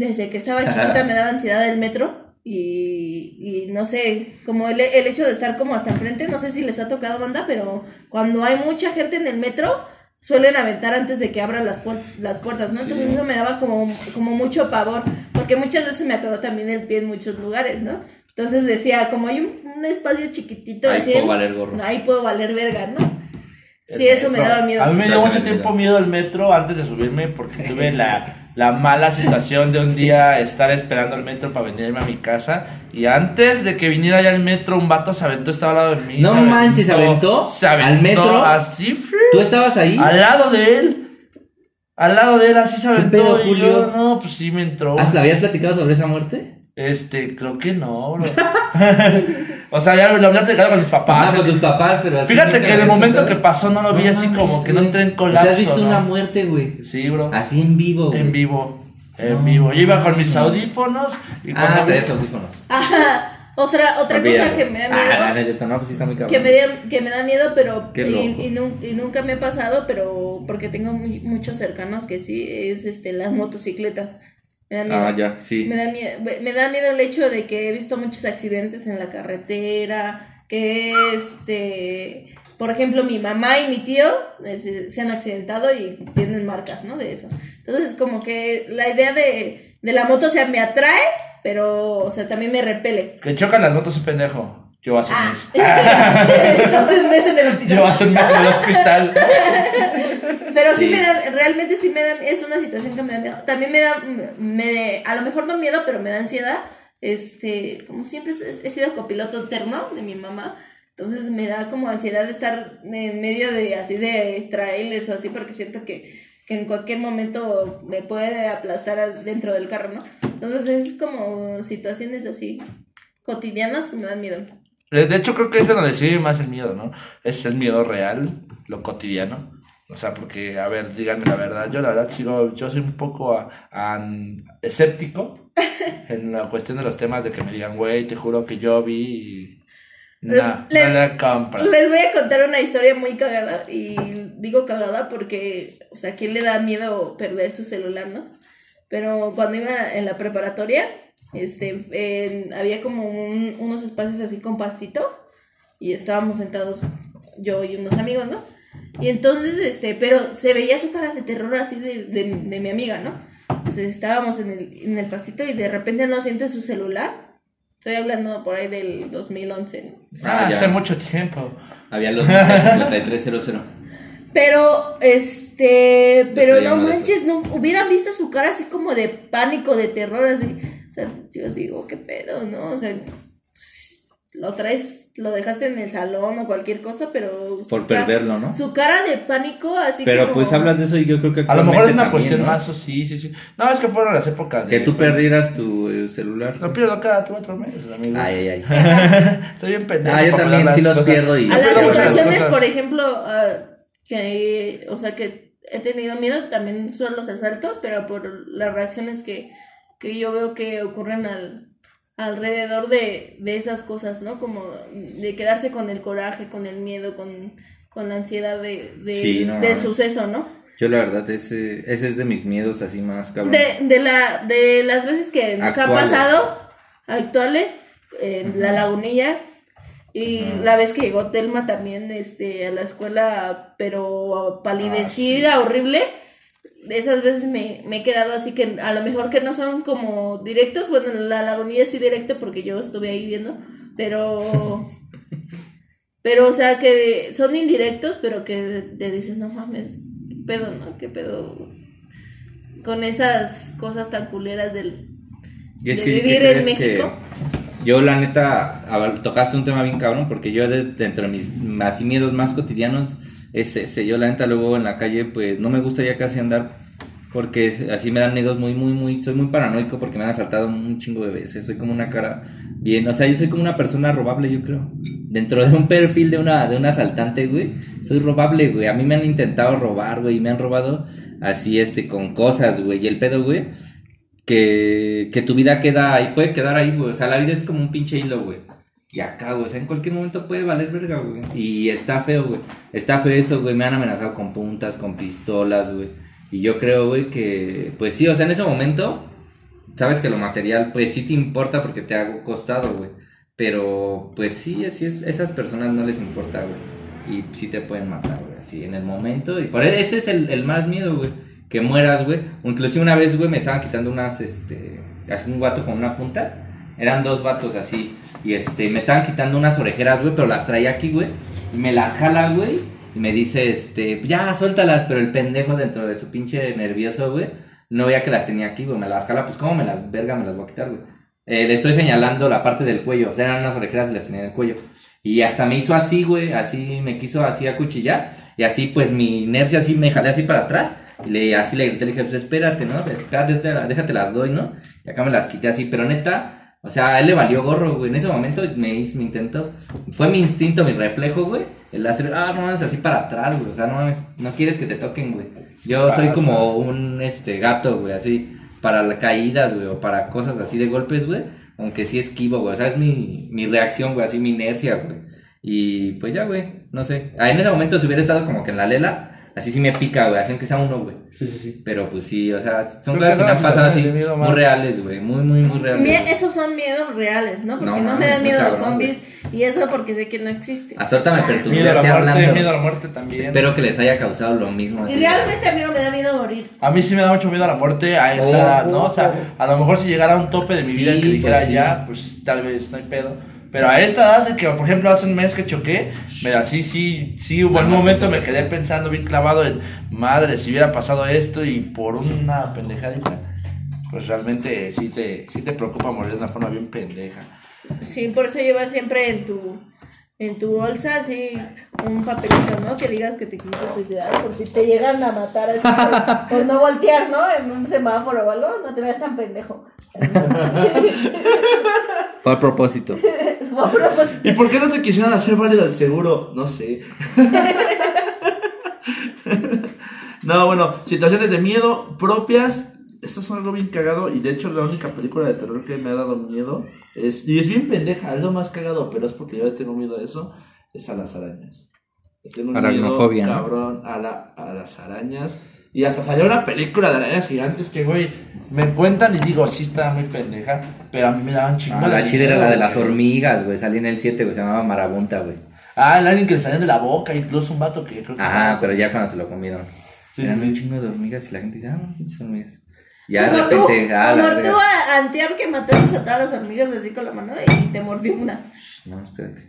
[0.00, 4.80] Desde que estaba chiquita me daba ansiedad el metro y, y no sé, como el,
[4.80, 7.84] el hecho de estar como hasta enfrente, no sé si les ha tocado banda, pero
[8.08, 9.68] cuando hay mucha gente en el metro
[10.18, 12.80] suelen aventar antes de que abran las, puer- las puertas, ¿no?
[12.80, 15.02] Entonces eso me daba como, como mucho pavor,
[15.34, 18.00] porque muchas veces me atoró también el pie en muchos lugares, ¿no?
[18.28, 21.76] Entonces decía, como hay un, un espacio chiquitito, Ahí así, puedo valer gorro.
[21.84, 23.20] ahí puedo valer verga, ¿no?
[23.86, 24.82] Sí, eso me daba miedo.
[24.82, 28.36] A mí me dio mucho tiempo miedo el metro antes de subirme porque tuve la,
[28.60, 32.66] la mala situación de un día estar esperando el metro para venirme a mi casa
[32.92, 35.94] y antes de que viniera ya el metro un vato se aventó, estaba al lado
[35.94, 36.20] de mí.
[36.20, 37.48] No se manches, ¿se aventó?
[37.48, 38.44] Se ¿Al aventó metro?
[38.44, 39.02] así,
[39.32, 39.96] ¿Tú estabas ahí?
[39.98, 41.06] al lado de él.
[41.96, 43.10] Al lado de él así se aventó.
[43.12, 43.66] pedo, y Julio?
[43.66, 44.98] yo, no, pues sí me entró.
[44.98, 46.58] ¿Has- ¿Habías platicado sobre esa muerte?
[46.76, 48.26] Este, creo que no, bro.
[49.70, 51.28] o sea, ya lo había platicado con mis papás.
[51.32, 53.94] Ah, con tus papás, pero así Fíjate que en el momento que pasó no lo
[53.94, 55.50] vi No así mames, como que no entré en colapso.
[55.50, 55.86] has visto ¿no?
[55.88, 56.84] una muerte, güey.
[56.84, 57.30] Sí, bro.
[57.32, 58.20] Así en vivo, güey.
[58.20, 58.82] En vivo.
[59.18, 59.72] En vivo.
[59.72, 62.50] Yo iba con mis audífonos y Ah, cuando traes audífonos.
[62.68, 63.36] Ajá.
[63.56, 65.36] Otra, otra cosa que me da Ah, miedo.
[65.40, 66.30] es cierto, no, pues sí está muy cabrón.
[66.30, 69.40] que me, da, que me da miedo, pero Qué y, y y nunca me ha
[69.40, 74.18] pasado, pero porque tengo muy- muchos cercanos que sí, es este las motocicletas.
[74.70, 75.00] Me da miedo.
[75.04, 75.64] Ah, ya, sí.
[75.64, 78.98] Me da, miedo, me da miedo el hecho de que he visto muchos accidentes en
[79.00, 84.04] la carretera, que este, por ejemplo, mi mamá y mi tío
[84.88, 86.96] se han accidentado y tienen marcas, ¿no?
[86.96, 87.28] De eso.
[87.58, 91.00] Entonces, como que la idea de, de la moto, o sea, me atrae,
[91.42, 93.18] pero, o sea, también me repele.
[93.22, 94.56] Que chocan las motos, un pendejo.
[94.82, 95.28] Yo hace un Ah.
[95.30, 95.50] mes.
[96.64, 97.76] Entonces me en el hospital.
[97.76, 99.14] Yo hace un mes en el hospital.
[100.70, 100.90] Pero sí, Sí.
[100.90, 103.36] me da, realmente sí me da, es una situación que me da miedo.
[103.46, 104.02] También me da,
[104.38, 106.58] me, a lo mejor no miedo, pero me da ansiedad.
[107.00, 110.56] Este, como siempre he, sido copiloto eterno de mi mamá,
[110.90, 115.30] entonces me da como ansiedad de estar en medio de así de trailers o así,
[115.30, 116.04] porque siento que,
[116.46, 120.02] que en cualquier momento me puede aplastar dentro del carro, ¿no?
[120.22, 122.60] Entonces es como situaciones así
[123.22, 124.44] cotidianas que me dan miedo.
[124.90, 126.92] Eh, De hecho, creo que es de donde sí más el miedo, ¿no?
[127.24, 129.50] Es el miedo real, lo cotidiano.
[129.92, 131.70] O sea, porque, a ver, díganme la verdad.
[131.70, 135.34] Yo, la verdad, sigo, yo soy un poco a- an- escéptico
[136.08, 138.82] en la cuestión de los temas de que me digan, güey, te juro que yo
[138.82, 139.56] vi y.
[140.22, 141.64] No, Le- no la compro.
[141.64, 143.96] Les voy a contar una historia muy cagada y
[144.38, 148.26] digo cagada porque, o sea, ¿a quién le da miedo perder su celular, no?
[148.88, 150.84] Pero cuando iba en la preparatoria,
[151.32, 155.10] este, en- había como un- unos espacios así con pastito
[155.78, 156.82] y estábamos sentados
[157.38, 158.44] yo y unos amigos, ¿no?
[159.00, 162.70] Y entonces, este, pero se veía su cara de terror así de, de, de mi
[162.70, 163.12] amiga, ¿no?
[163.48, 167.30] Entonces estábamos en el, en el pastito y de repente no siente su celular.
[167.70, 170.28] Estoy hablando por ahí del 2011, ¿no?
[170.28, 170.56] Ah, ya.
[170.56, 171.52] hace mucho tiempo.
[171.90, 173.62] Había los 5300.
[174.32, 179.88] Pero, este, pero no manches, no, hubieran visto su cara así como de pánico, de
[179.88, 180.56] terror, así.
[180.88, 182.70] O sea, yo digo, qué pedo, ¿no?
[182.70, 182.94] O sea,
[184.40, 187.62] lo traes, lo dejaste en el salón o cualquier cosa, pero...
[187.62, 188.50] su Por perderlo, ¿no?
[188.50, 190.34] Su cara de pánico, así Pero como...
[190.34, 192.40] pues hablas de eso y yo creo que A lo mejor es una también, cuestión
[192.40, 192.46] ¿no?
[192.46, 193.32] más, o sí, sí, sí.
[193.58, 194.70] No, es que fueron las épocas de.
[194.78, 196.56] Que tú perdieras tu eh, celular.
[196.58, 198.18] Lo pierdo cada cuatro meses, amigo.
[198.18, 199.40] Ay, ay, ay.
[199.54, 200.16] Estoy bien pendejo.
[200.16, 201.12] Ah, yo también perder sí los cosas.
[201.12, 203.52] pierdo y- A las situaciones, por ejemplo, ah,
[204.08, 209.22] que, o sea, que he tenido miedo también son los asaltos, pero por las reacciones
[209.22, 209.50] que,
[209.98, 211.66] que yo veo que ocurren al,
[212.24, 214.38] alrededor de, de esas cosas, ¿no?
[214.38, 217.52] Como de quedarse con el coraje, con el miedo, con,
[217.88, 220.46] con la ansiedad de, de- Sí, no del suceso, ¿no?
[220.78, 223.52] Yo la verdad, ese, ese es de mis miedos así más cabrón.
[223.52, 226.10] De, de, la, de las veces que nos Actuales.
[226.10, 226.58] ha pasado,
[227.06, 227.74] actuales,
[228.20, 229.36] en la lagunilla,
[230.12, 236.02] y la vez que llegó Telma también este, a la escuela, pero palidecida, horrible.
[236.86, 239.82] De esas veces me, me he quedado así que a lo mejor que no son
[239.82, 240.90] como directos.
[240.90, 243.56] Bueno, la lagunilla sí directo porque yo estuve ahí viendo.
[243.96, 244.40] Pero.
[246.22, 250.98] pero, o sea, que son indirectos, pero que te dices, no mames, qué pedo, ¿no?
[250.98, 251.68] ¿Qué pedo?
[252.84, 255.06] Con esas cosas tan culeras del,
[255.82, 257.12] Y es de que, ¿qué vivir en que México.
[257.84, 258.84] Yo, la neta,
[259.22, 261.50] tocaste un tema bien cabrón, porque yo, de, dentro de mis
[261.80, 263.16] así miedos más cotidianos,
[263.52, 264.06] es ese.
[264.06, 266.70] Yo, la neta, luego en la calle, pues no me gustaría casi andar
[267.32, 269.22] Porque así me dan miedos muy, muy, muy.
[269.22, 271.66] Soy muy paranoico porque me han asaltado un chingo de veces.
[271.66, 272.42] Soy como una cara
[272.76, 273.06] bien.
[273.08, 274.90] O sea, yo soy como una persona robable, yo creo.
[275.28, 277.74] Dentro de un perfil de una, de un asaltante, güey.
[278.02, 278.86] Soy robable, güey.
[278.86, 280.36] A mí me han intentado robar, güey.
[280.36, 281.06] Y me han robado
[281.40, 283.04] así, este, con cosas, güey.
[283.04, 283.66] Y el pedo, güey.
[284.44, 287.10] Que, que tu vida queda ahí, puede quedar ahí, güey.
[287.10, 288.58] O sea, la vida es como un pinche hilo, güey.
[289.12, 291.42] Y acá, güey, o sea, en cualquier momento puede valer verga, güey.
[291.54, 292.60] Y está feo, güey.
[292.92, 293.74] Está feo eso, güey.
[293.74, 296.10] Me han amenazado con puntas, con pistolas, güey.
[296.52, 299.24] Y yo creo, güey, que, pues sí, o sea, en ese momento,
[299.96, 303.10] sabes que lo material, pues sí te importa porque te hago costado, güey.
[303.56, 307.38] Pero, pues sí, así es, esas personas no les importa, güey.
[307.38, 309.60] Y sí te pueden matar, güey, así en el momento.
[309.60, 311.30] Y por e, ese es el, el más miedo, güey.
[311.68, 312.40] Que mueras, güey.
[312.64, 316.68] Inclusive una vez, güey, me estaban quitando unas, este, así un gato con una punta.
[316.96, 318.16] Eran dos vatos así.
[318.44, 321.28] Y este, me estaban quitando unas orejeras, güey, pero las traía aquí, güey.
[321.74, 322.80] Me las jala, güey.
[323.14, 325.04] Y me dice, este, ya, suéltalas.
[325.08, 327.46] Pero el pendejo dentro de su pinche nervioso, güey,
[327.90, 328.98] no veía que las tenía aquí, güey.
[328.98, 331.00] Me las jala, pues, ¿cómo me las, verga, me las voy a quitar, güey?
[331.46, 333.30] Eh, le estoy señalando la parte del cuello.
[333.30, 334.76] O sea, eran unas orejeras y las tenía en el cuello.
[335.22, 338.32] Y hasta me hizo así, güey, así, me quiso así acuchillar.
[338.56, 340.92] Y así, pues, mi inercia así me jalé así para atrás.
[341.26, 342.98] Y le, así le grité, le dije, pues, espérate, ¿no?
[343.00, 343.54] Espérate,
[343.88, 344.72] déjate las doy, ¿no?
[345.04, 345.84] Y acá me las quité así.
[345.84, 348.10] Pero neta, o sea, a él le valió gorro, güey.
[348.10, 349.72] En ese momento me, hizo, me intentó.
[350.12, 351.62] Fue mi instinto, mi reflejo, güey.
[351.92, 353.70] El hacer, ah, no mames, así para atrás, güey.
[353.70, 355.46] O sea, no mames, no quieres que te toquen, güey.
[355.84, 358.56] Yo soy como un este gato, güey, así.
[358.80, 361.44] Para caídas, güey, o para cosas así de golpes, güey.
[361.76, 362.72] Aunque sí esquivo, güey.
[362.72, 365.18] O sea, es mi, mi reacción, güey, así mi inercia, güey.
[365.62, 367.32] Y pues ya, güey, no sé.
[367.38, 369.92] Ah, en ese momento si hubiera estado como que en la lela, así sí me
[369.92, 371.16] pica, güey, así aunque sea uno, güey.
[371.32, 371.82] Sí, sí, sí.
[371.84, 374.08] Pero pues sí, o sea, son Creo cosas que que me han pasado sí, así,
[374.28, 374.50] muy más.
[374.54, 375.20] reales, güey.
[375.20, 376.06] Muy, muy, muy reales.
[376.06, 377.78] Mie- esos son miedos reales, ¿no?
[377.78, 379.20] Porque No no, me dan miedo muy los cabrón, zombies
[379.52, 380.94] y eso porque sé que no existe.
[380.98, 382.52] Hasta ahorita me perturbé Miedo a la muerte, hablando.
[382.54, 383.42] miedo a la muerte también.
[383.42, 385.08] Espero que les haya causado lo mismo.
[385.08, 386.66] Y realmente a mí no me da miedo morir.
[386.80, 389.04] A mí sí me da mucho miedo a la muerte a esta Oh, edad, ¿no?
[389.04, 389.62] O sea, oh.
[389.62, 391.56] a lo mejor si llegara a un tope de mi Sí, vida en que dijera
[391.56, 391.72] pues sí.
[391.72, 393.34] ya, pues tal vez no hay pedo.
[393.70, 396.12] Pero a esta edad de que, por ejemplo, hace un mes que choqué,
[396.42, 400.70] me así, sí, sí, hubo un momento me quedé pensando bien clavado en, madre, si
[400.70, 403.38] hubiera pasado esto y por una pendejadita,
[404.10, 407.40] pues realmente sí te, sí te preocupa morir de una forma bien pendeja.
[408.00, 409.78] Sí, por eso llevas siempre en tu
[410.40, 411.50] en tu bolsa así
[412.06, 412.96] un papelito, ¿no?
[412.96, 416.64] Que digas que te quisiste suicidar por si te llegan a matar así por, por
[416.64, 417.38] no voltear, ¿no?
[417.58, 419.84] En un semáforo o algo, no te veas tan pendejo.
[422.42, 423.18] Fue a propósito.
[423.70, 424.40] Fue a propósito.
[424.48, 426.52] ¿Y por qué no te quisieran hacer válido el seguro?
[426.54, 427.02] No sé.
[430.42, 432.94] no, bueno, situaciones de miedo propias.
[433.22, 434.34] Esto es algo bien cagado.
[434.34, 437.46] Y de hecho, la única película de terror que me ha dado miedo es.
[437.46, 440.22] Y es bien pendeja, es lo más cagado, pero es porque yo tengo miedo a
[440.22, 440.52] eso.
[440.92, 441.90] Es a las arañas.
[442.42, 442.72] Le tengo
[443.46, 443.62] ¿no?
[443.62, 445.58] cabrón, a, la, a las arañas.
[445.92, 448.30] Y hasta salió una película de arañas gigantes que, güey,
[448.70, 450.80] me cuentan y digo, sí, está muy pendeja.
[451.10, 453.76] Pero a mí me daban chingo Ah, la chida era la de las hormigas, güey.
[453.76, 454.54] Salí en el 7, güey.
[454.54, 455.56] Se llamaba Marabunta, güey.
[455.96, 458.42] Ah, el alguien que le salía de la boca, incluso un vato que creo que.
[458.42, 459.82] Ajá, estaba- pero ya cuando se lo comieron.
[460.32, 462.78] Sí, Eran sí, un chingo de hormigas y la gente dice, ah, pinches hormigas.
[463.30, 466.90] Ya de Como tú, ah, como tú a- antear que mataste a todas las hormigas
[466.90, 468.60] así con la mano y te mordió una.
[469.06, 469.62] No, espérate.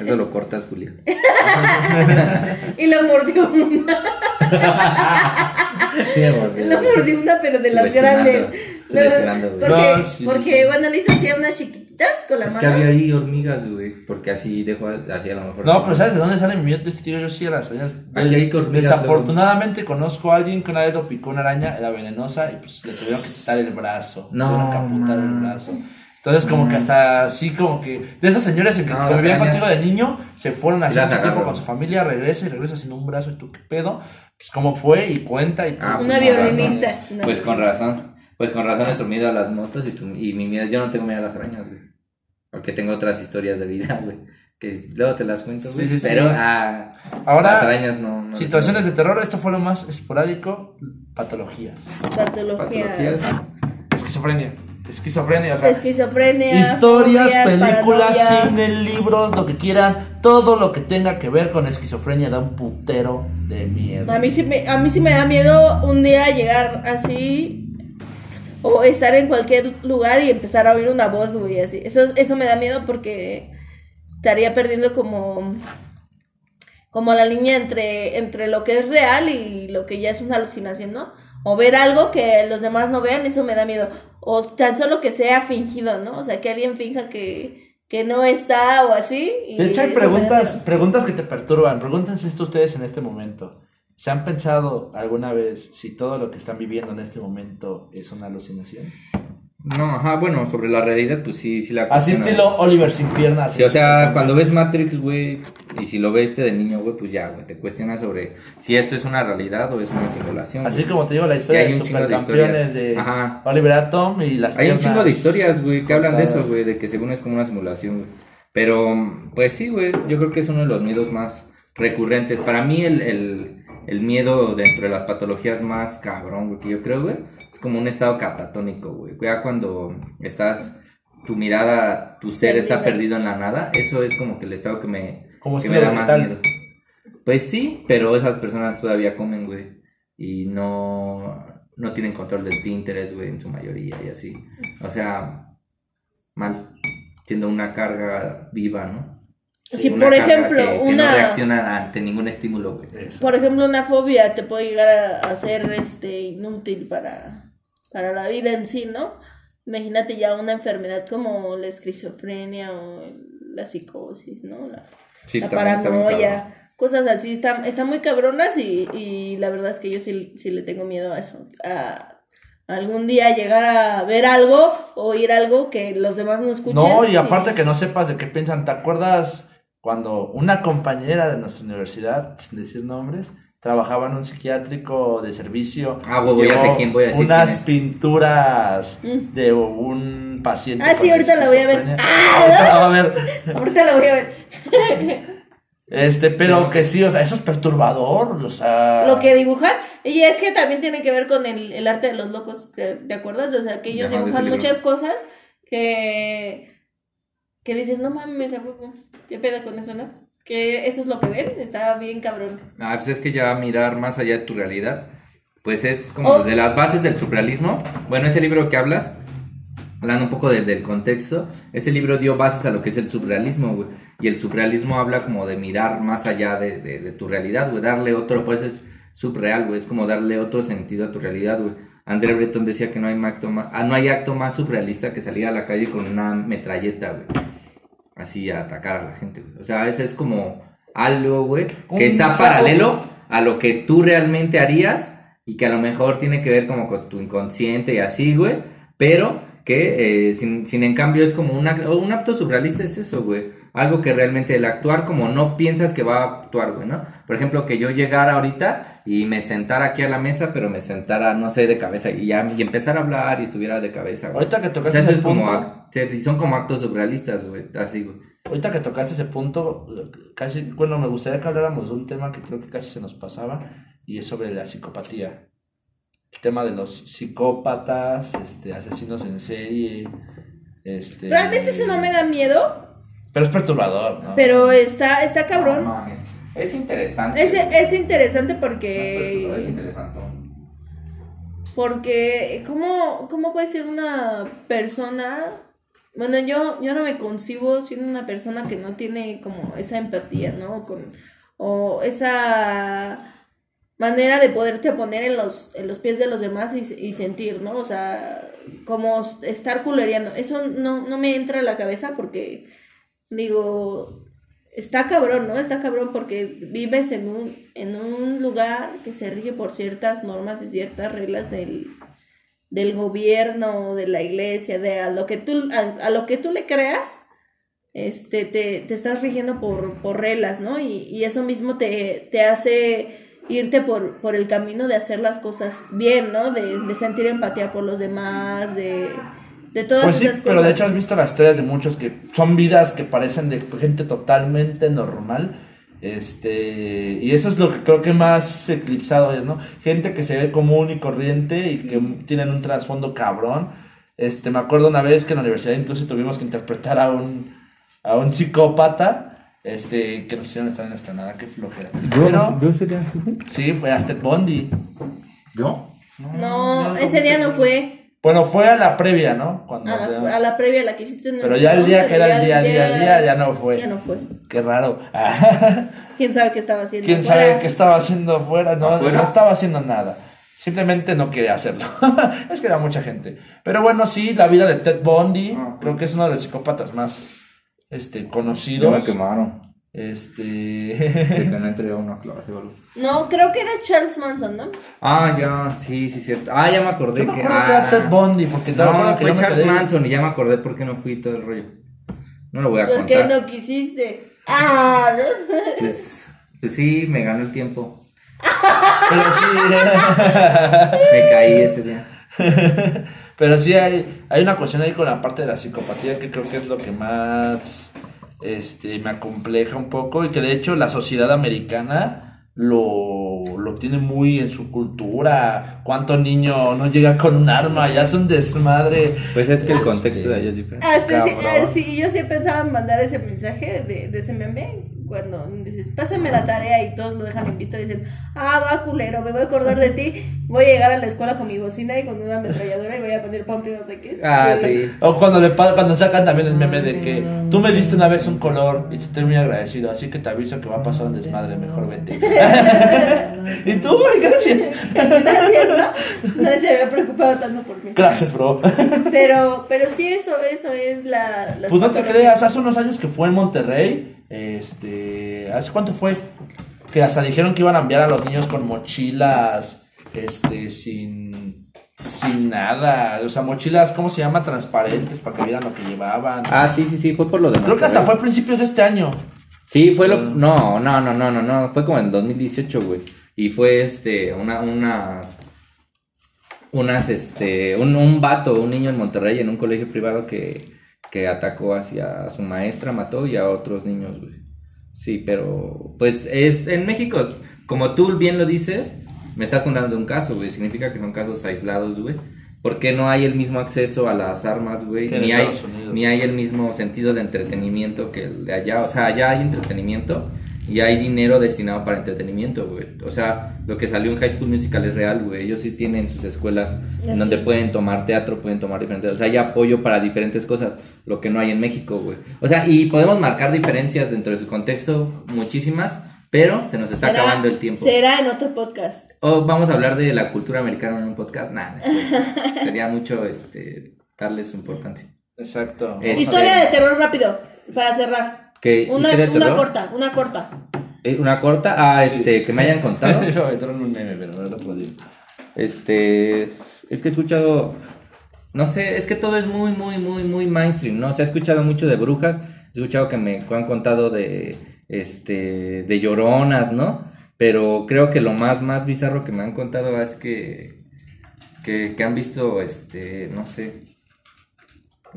[0.00, 0.90] Eso lo cortas, Julio.
[2.76, 4.02] Y la mordió una.
[6.56, 8.46] La mordió una, pero de las grandes.
[8.88, 11.54] Porque, porque bueno, le hizo así a unas
[11.98, 12.74] chiquititas con la Es que mano.
[12.76, 13.90] había ahí hormigas, güey.
[14.06, 15.64] Porque así dejó, así a lo mejor.
[15.66, 17.18] No, pero ¿sabes de dónde sale mi miedo de este tío?
[17.18, 17.94] Yo sí a las arañas.
[18.14, 21.90] Aquí hay hormigas, Desafortunadamente conozco a alguien que una vez lo picó una araña, era
[21.90, 24.28] venenosa y pues le tuvieron que quitar el brazo.
[24.32, 25.78] No, Tuvieron que amputar el brazo.
[26.18, 29.66] Entonces como que hasta así como que de esas señoras que No, las arañas- contigo
[29.66, 33.06] de niño, se fueron las mucho tiempo con su familia, regresa y regresa sin un
[33.06, 34.00] brazo y tú qué pedo.
[34.36, 35.88] Pues cómo fue y cuenta y todo.
[35.90, 37.14] Ah, Una con violinista, razón.
[37.16, 37.86] una Pues con violinista.
[37.86, 38.02] razón.
[38.36, 40.66] Pues con razón nuestro miedo a las motos y, tu, y mi miedo.
[40.66, 41.80] Yo no tengo miedo a las arañas, güey.
[42.50, 44.16] Porque tengo otras historias de vida, güey.
[44.58, 45.88] Que luego te las cuento, Sí, güey.
[45.88, 46.06] sí, sí.
[46.08, 46.92] Pero ah,
[47.26, 48.22] Ahora, las arañas no.
[48.22, 50.76] no Situaciones de terror, esto fue lo más esporádico,
[51.14, 51.78] patologías.
[52.16, 52.86] Patología.
[52.86, 53.20] patologías.
[53.94, 54.54] Esquizofrenia.
[54.88, 56.58] Esquizofrenia, o sea, Esquizofrenia.
[56.60, 58.48] Historias, fobias, películas, paranoia.
[58.48, 62.56] cine, libros, lo que quieran, todo lo que tenga que ver con esquizofrenia da un
[62.56, 64.10] putero de miedo.
[64.10, 67.67] A mí, sí me, a mí sí me da miedo un día llegar así
[68.62, 71.80] o estar en cualquier lugar y empezar a oír una voz, güey, así.
[71.84, 73.50] Eso, eso me da miedo porque
[74.06, 75.54] estaría perdiendo como
[76.90, 80.36] como la línea entre, entre lo que es real y lo que ya es una
[80.36, 81.12] alucinación, ¿no?
[81.44, 83.88] O ver algo que los demás no vean, eso me da miedo.
[84.20, 86.18] O tan solo que sea fingido, ¿no?
[86.18, 89.32] O sea, que alguien finja que, que no está o así.
[89.46, 91.78] y De hecho, hay preguntas, preguntas que te perturban.
[91.78, 93.50] Pregúntense esto ustedes en este momento.
[93.98, 98.12] ¿Se han pensado alguna vez si todo lo que están viviendo en este momento es
[98.12, 98.84] una alucinación?
[99.64, 103.54] No, ajá, bueno, sobre la realidad, pues sí, sí la Así estilo Oliver sin piernas.
[103.54, 105.40] Sí, o sea, cuando ves Matrix, güey,
[105.82, 108.76] y si lo ves este de niño, güey, pues ya, güey, te cuestionas sobre si
[108.76, 110.64] esto es una realidad o es una simulación.
[110.64, 112.74] Así como te digo la historia hay de un chingo de supercampeones historias.
[112.74, 113.42] de Ajá.
[113.46, 116.62] Oliver Atom y las Hay un chingo de historias, güey, que hablan de eso, güey,
[116.62, 118.06] de que según es como una simulación, güey.
[118.52, 122.40] Pero, pues sí, güey, yo creo que es uno de los miedos más recurrentes.
[122.40, 123.47] Para mí, el, el,
[123.88, 127.16] el miedo dentro de las patologías más cabrón, güey, que yo creo, güey,
[127.52, 129.14] es como un estado catatónico, güey.
[129.20, 130.78] Ya cuando estás,
[131.26, 134.80] tu mirada, tu ser está perdido en la nada, eso es como que el estado
[134.80, 136.36] que me, Como que si me da más miedo.
[137.24, 139.82] Pues sí, pero esas personas todavía comen, güey.
[140.16, 144.34] Y no, no tienen control de esfínteres, güey, en su mayoría y así.
[144.82, 145.52] O sea,
[146.34, 146.74] mal.
[147.26, 149.17] Siendo una carga viva, ¿no?
[149.70, 152.88] Si por ejemplo, que, que una no reacciona ante ningún estímulo, güey.
[153.20, 157.52] Por ejemplo, una fobia te puede llegar a, a ser este inútil para,
[157.92, 159.20] para la vida en sí, ¿no?
[159.66, 163.02] Imagínate ya una enfermedad como la esquizofrenia o
[163.54, 164.66] la psicosis, ¿no?
[164.66, 164.86] La,
[165.26, 169.78] Sí, la está paranoia, cosas así, están, están muy cabronas y, y la verdad es
[169.78, 171.46] que yo sí, sí le tengo miedo a eso.
[171.62, 172.14] A
[172.66, 176.76] algún día llegar a ver algo o oír algo que los demás no escuchen.
[176.76, 179.47] No, y aparte que no sepas de qué piensan, ¿te acuerdas
[179.80, 183.28] cuando una compañera de nuestra universidad, sin decir nombres,
[183.60, 185.98] trabajaba en un psiquiátrico de servicio?
[186.08, 187.64] Ah, huevo, ya sé quién voy a decir Unas quién es.
[187.64, 190.84] pinturas de un paciente.
[190.86, 191.78] Ah, sí, ahorita la voy a ver.
[191.80, 191.96] esquizofrenia.
[192.00, 193.56] Ah, Ahorita la va a ver.
[193.56, 195.38] Ahorita lo voy a ver.
[195.90, 199.06] Este, pero que sí, o sea, eso es perturbador, o sea.
[199.06, 199.72] Lo que dibujan.
[200.04, 203.14] Y es que también tiene que ver con el, el arte de los locos, ¿te
[203.14, 203.54] acuerdas?
[203.54, 205.14] O sea, que ellos dibujan muchas cosas
[205.68, 206.76] que,
[207.64, 208.92] que dices, no mames, ¿a poco?
[209.28, 210.08] ¿Qué pedo con eso, no?
[210.44, 212.58] Que eso es lo que ven, está bien cabrón.
[212.78, 215.04] Ah, pues es que ya mirar más allá de tu realidad,
[215.62, 216.42] pues es como Oh.
[216.44, 217.82] de las bases del surrealismo.
[218.08, 219.12] Bueno, ese libro que hablas,
[220.00, 223.10] hablando un poco del- del contexto, ese libro dio bases a lo que es el
[223.10, 223.88] surrealismo, güey.
[224.20, 227.82] Y el surrealismo habla como de mirar más allá de, de- de tu realidad, güey.
[227.82, 229.78] Darle otro, pues es subreal, güey.
[229.78, 231.72] Es como darle otro sentido a tu realidad, güey.
[232.06, 235.20] André Breton decía que no hay acto más, ah, no hay acto más surrealista que
[235.20, 237.26] salir a la calle con una metralleta, güey.
[238.18, 239.60] Así a atacar a la gente, güey.
[239.60, 240.62] O sea, ese es como
[240.94, 245.14] algo, güey, que está paralelo a lo que tú realmente harías
[245.46, 248.56] y que a lo mejor tiene que ver como con tu inconsciente y así, güey,
[248.96, 253.22] pero que eh, sin, sin en cambio es como una, un acto surrealista es eso,
[253.22, 257.04] güey, algo que realmente el actuar como no piensas que va a actuar, güey, ¿no?
[257.26, 260.80] Por ejemplo, que yo llegara ahorita y me sentara aquí a la mesa, pero me
[260.80, 264.30] sentara, no sé, de cabeza y ya y empezar a hablar y estuviera de cabeza,
[264.30, 264.44] güey.
[264.44, 267.66] Ahorita que O tocaste sea, ese es como, punto, y son como actos surrealistas, güey,
[267.76, 268.16] así, güey.
[268.46, 269.86] ahorita que tocaste ese punto,
[270.34, 273.14] casi, bueno, me gustaría que habláramos de un tema que creo que casi se nos
[273.14, 273.60] pasaba
[274.06, 275.38] y es sobre la psicopatía.
[276.32, 280.08] El tema de los psicópatas, este, asesinos en serie,
[280.84, 281.28] este...
[281.28, 282.87] Realmente eso no me da miedo,
[283.38, 284.34] Pero es perturbador, ¿no?
[284.34, 285.84] pero está, está cabrón.
[285.84, 286.06] No.
[286.54, 287.42] Es interesante.
[287.42, 289.64] Es, es interesante Es porque...
[289.68, 290.18] interesante.
[291.76, 295.44] Porque, ¿cómo, ¿cómo puede ser una persona?
[296.16, 300.52] Bueno, yo, yo no me concibo siendo una persona que no tiene como esa empatía,
[300.58, 300.82] ¿no?
[300.82, 301.06] Con,
[301.56, 303.36] o esa
[303.98, 307.62] manera de poderte poner en los, en los pies de los demás y, y sentir,
[307.62, 307.76] ¿no?
[307.76, 308.48] O sea,
[308.84, 310.34] como estar culereando.
[310.34, 312.66] Eso no, no me entra a la cabeza porque,
[313.30, 314.08] digo,
[314.76, 315.58] está cabrón, ¿no?
[315.58, 320.62] Está cabrón porque vives en un, en un lugar que se rige por ciertas normas
[320.62, 321.86] y ciertas reglas del,
[322.70, 326.52] del gobierno, de la iglesia, de a lo que tú, a, a lo que tú
[326.52, 327.08] le creas,
[327.94, 330.78] este, te, te estás rigiendo por, por reglas, ¿no?
[330.78, 335.38] Y, y eso mismo te, te hace irte por, por el camino de hacer las
[335.38, 336.52] cosas bien, ¿no?
[336.52, 339.08] De, de sentir empatía por los demás, de,
[339.72, 342.12] de todas Pues sí, esas pero de hecho has visto las historias de muchos que
[342.32, 345.60] son vidas que parecen de gente totalmente normal.
[346.00, 349.58] Este, y eso es lo que creo que más eclipsado es, ¿no?
[349.82, 353.68] Gente que se ve común y corriente y que tienen un trasfondo cabrón.
[354.16, 357.54] Este, me acuerdo una vez que en la universidad incluso tuvimos que interpretar a un,
[358.02, 359.24] a un psicópata.
[359.64, 361.90] Este, que nos hicieron estar en nuestra nada, qué flojera.
[362.10, 363.02] Pero, yo sería.
[363.50, 364.70] sí, fue a Ted Bundy.
[365.54, 365.90] ¿Yo?
[366.38, 367.97] No, ese día no fue.
[368.22, 369.64] Bueno, fue a la previa, ¿no?
[369.66, 371.86] Cuando A la, a la previa, a la que hiciste en el Pero ya el
[371.86, 373.78] día que era el ya día, día, día, ya no fue.
[373.78, 374.18] Ya no fue.
[374.48, 374.98] Qué raro.
[376.16, 377.06] ¿Quién sabe qué estaba haciendo?
[377.06, 377.42] ¿Quién afuera?
[377.46, 378.74] sabe qué estaba haciendo afuera?
[378.74, 379.16] No, ¿Afuera?
[379.18, 380.16] no estaba haciendo nada.
[380.56, 381.84] Simplemente no quería hacerlo.
[382.50, 383.38] es que era mucha gente.
[383.62, 385.56] Pero bueno, sí, la vida de Ted Bundy.
[385.56, 385.76] Ah.
[385.80, 387.36] Creo que es uno de los psicópatas más
[387.90, 389.04] este, Yo me conocidos.
[389.04, 389.67] quemaron.
[389.98, 390.42] Este.
[390.42, 390.96] De
[391.44, 392.12] que no.
[392.96, 394.64] No, creo que era Charles Manson, ¿no?
[395.00, 396.52] Ah, ya, sí, sí, cierto.
[396.54, 397.40] Ah, ya me acordé Yo me que.
[397.42, 400.08] acuerdo que era ah, Ted Bundy, porque no, que fue me Charles quedé- Manson y
[400.10, 401.64] ya me acordé por qué no fui todo el rollo.
[402.52, 403.40] No lo voy a ¿Por qué contar.
[403.42, 404.32] no quisiste?
[404.46, 405.24] Ah, ¿no?
[405.80, 406.28] Pues,
[406.60, 408.00] pues sí, me ganó el tiempo.
[409.10, 409.58] Pero sí.
[411.12, 412.06] Me caí ese día.
[413.36, 416.42] Pero sí hay, hay una cuestión ahí con la parte de la psicopatía que creo
[416.48, 417.87] que es lo que más
[418.42, 422.24] este, me acompleja un poco y que de hecho la sociedad americana
[422.54, 425.80] lo, lo tiene muy en su cultura.
[425.84, 427.88] ¿Cuánto niño no llega con un arma?
[427.88, 429.14] Ya es un desmadre.
[429.32, 430.86] Pues es que el contexto de allá es diferente.
[430.86, 431.62] Hasta sí, Cabrón.
[431.62, 435.88] eh, sí, yo sí pensaba en mandar ese mensaje de, de ese meme cuando dices,
[435.94, 438.04] pásame la tarea y todos lo dejan en vista y dicen,
[438.34, 441.36] ah, va culero, me voy a acordar de ti, voy a llegar a la escuela
[441.36, 444.20] con mi bocina y con una ametralladora y voy a poner pampi no sé qué.
[444.22, 444.90] Ah, sí.
[445.00, 448.26] O cuando le cuando sacan también el meme de que tú me diste una vez
[448.26, 451.06] un color y te estoy muy agradecido, así que te aviso que va a pasar
[451.06, 452.14] un desmadre, mejor vete.
[453.64, 454.58] y tú, güey, gracias.
[454.94, 456.42] Gracias, ¿no?
[456.42, 457.92] Nadie se había preocupado tanto por mí.
[457.94, 458.60] Gracias, bro.
[459.10, 461.56] Pero, pero sí, eso, eso es la...
[461.60, 465.92] las Pues no te creas, hace unos años que fue en Monterrey, este, ¿hace cuánto
[465.92, 466.16] fue?
[466.92, 471.68] Que hasta dijeron que iban a enviar a los niños con mochilas, este, sin,
[471.98, 474.42] sin nada, o sea, mochilas, ¿cómo se llama?
[474.42, 476.42] Transparentes para que vieran lo que llevaban.
[476.50, 478.64] Ah, sí, sí, sí, fue por lo de Creo que hasta fue a principios de
[478.64, 479.10] este año.
[479.66, 480.22] Sí, fue lo.
[480.22, 481.70] No, no, no, no, no, no.
[481.74, 483.00] Fue como en 2018, güey.
[483.36, 485.36] Y fue este, una, unas.
[486.72, 487.76] Unas, este.
[487.76, 490.77] Un, un vato, un niño en Monterrey en un colegio privado que,
[491.10, 494.34] que atacó hacia a su maestra, mató y a otros niños, güey.
[494.94, 495.94] Sí, pero.
[495.98, 496.66] Pues es.
[496.66, 497.28] En México,
[497.66, 498.94] como tú bien lo dices,
[499.36, 500.50] me estás contando un caso, güey.
[500.50, 502.14] Significa que son casos aislados, güey.
[502.62, 505.08] Porque no hay el mismo acceso a las armas, güey.
[505.08, 505.48] Ni hay,
[505.92, 508.82] ni hay el mismo sentido de entretenimiento que el de allá.
[508.82, 510.28] O sea, allá hay entretenimiento
[510.68, 512.86] y hay dinero destinado para entretenimiento, güey.
[513.04, 515.44] O sea, lo que salió en High School Musical es real, güey.
[515.44, 517.18] Ellos sí tienen sus escuelas en Así.
[517.18, 519.12] donde pueden tomar teatro, pueden tomar diferentes.
[519.12, 520.72] O sea, hay apoyo para diferentes cosas,
[521.06, 522.18] lo que no hay en México, güey.
[522.40, 526.00] O sea, y podemos marcar diferencias dentro de su contexto, muchísimas,
[526.30, 527.84] pero se nos está acabando el tiempo.
[527.84, 529.12] Será en otro podcast.
[529.20, 531.52] O vamos a hablar de la cultura americana en un podcast.
[531.52, 531.88] Cierto.
[532.64, 535.08] sería mucho este darles su importancia.
[535.38, 535.98] Exacto.
[536.02, 537.38] Historia de terror rápido,
[537.72, 538.47] para cerrar.
[538.60, 538.88] ¿Qué?
[538.90, 540.50] Una, historia de una corta, una corta.
[541.04, 543.28] Eh, Una corta, ah, este, que me hayan contado.
[543.30, 544.90] Yo entró en un meme, pero no lo digo.
[545.54, 546.42] Este,
[546.90, 547.74] es que he escuchado,
[548.52, 551.08] no sé, es que todo es muy, muy, muy, muy mainstream, ¿no?
[551.08, 552.40] O sea, he escuchado mucho de brujas,
[552.74, 554.56] he escuchado que me han contado de,
[554.88, 557.08] este, de lloronas, ¿no?
[557.36, 560.80] Pero creo que lo más, más bizarro que me han contado es que,
[561.64, 563.87] que, que han visto, este, no sé.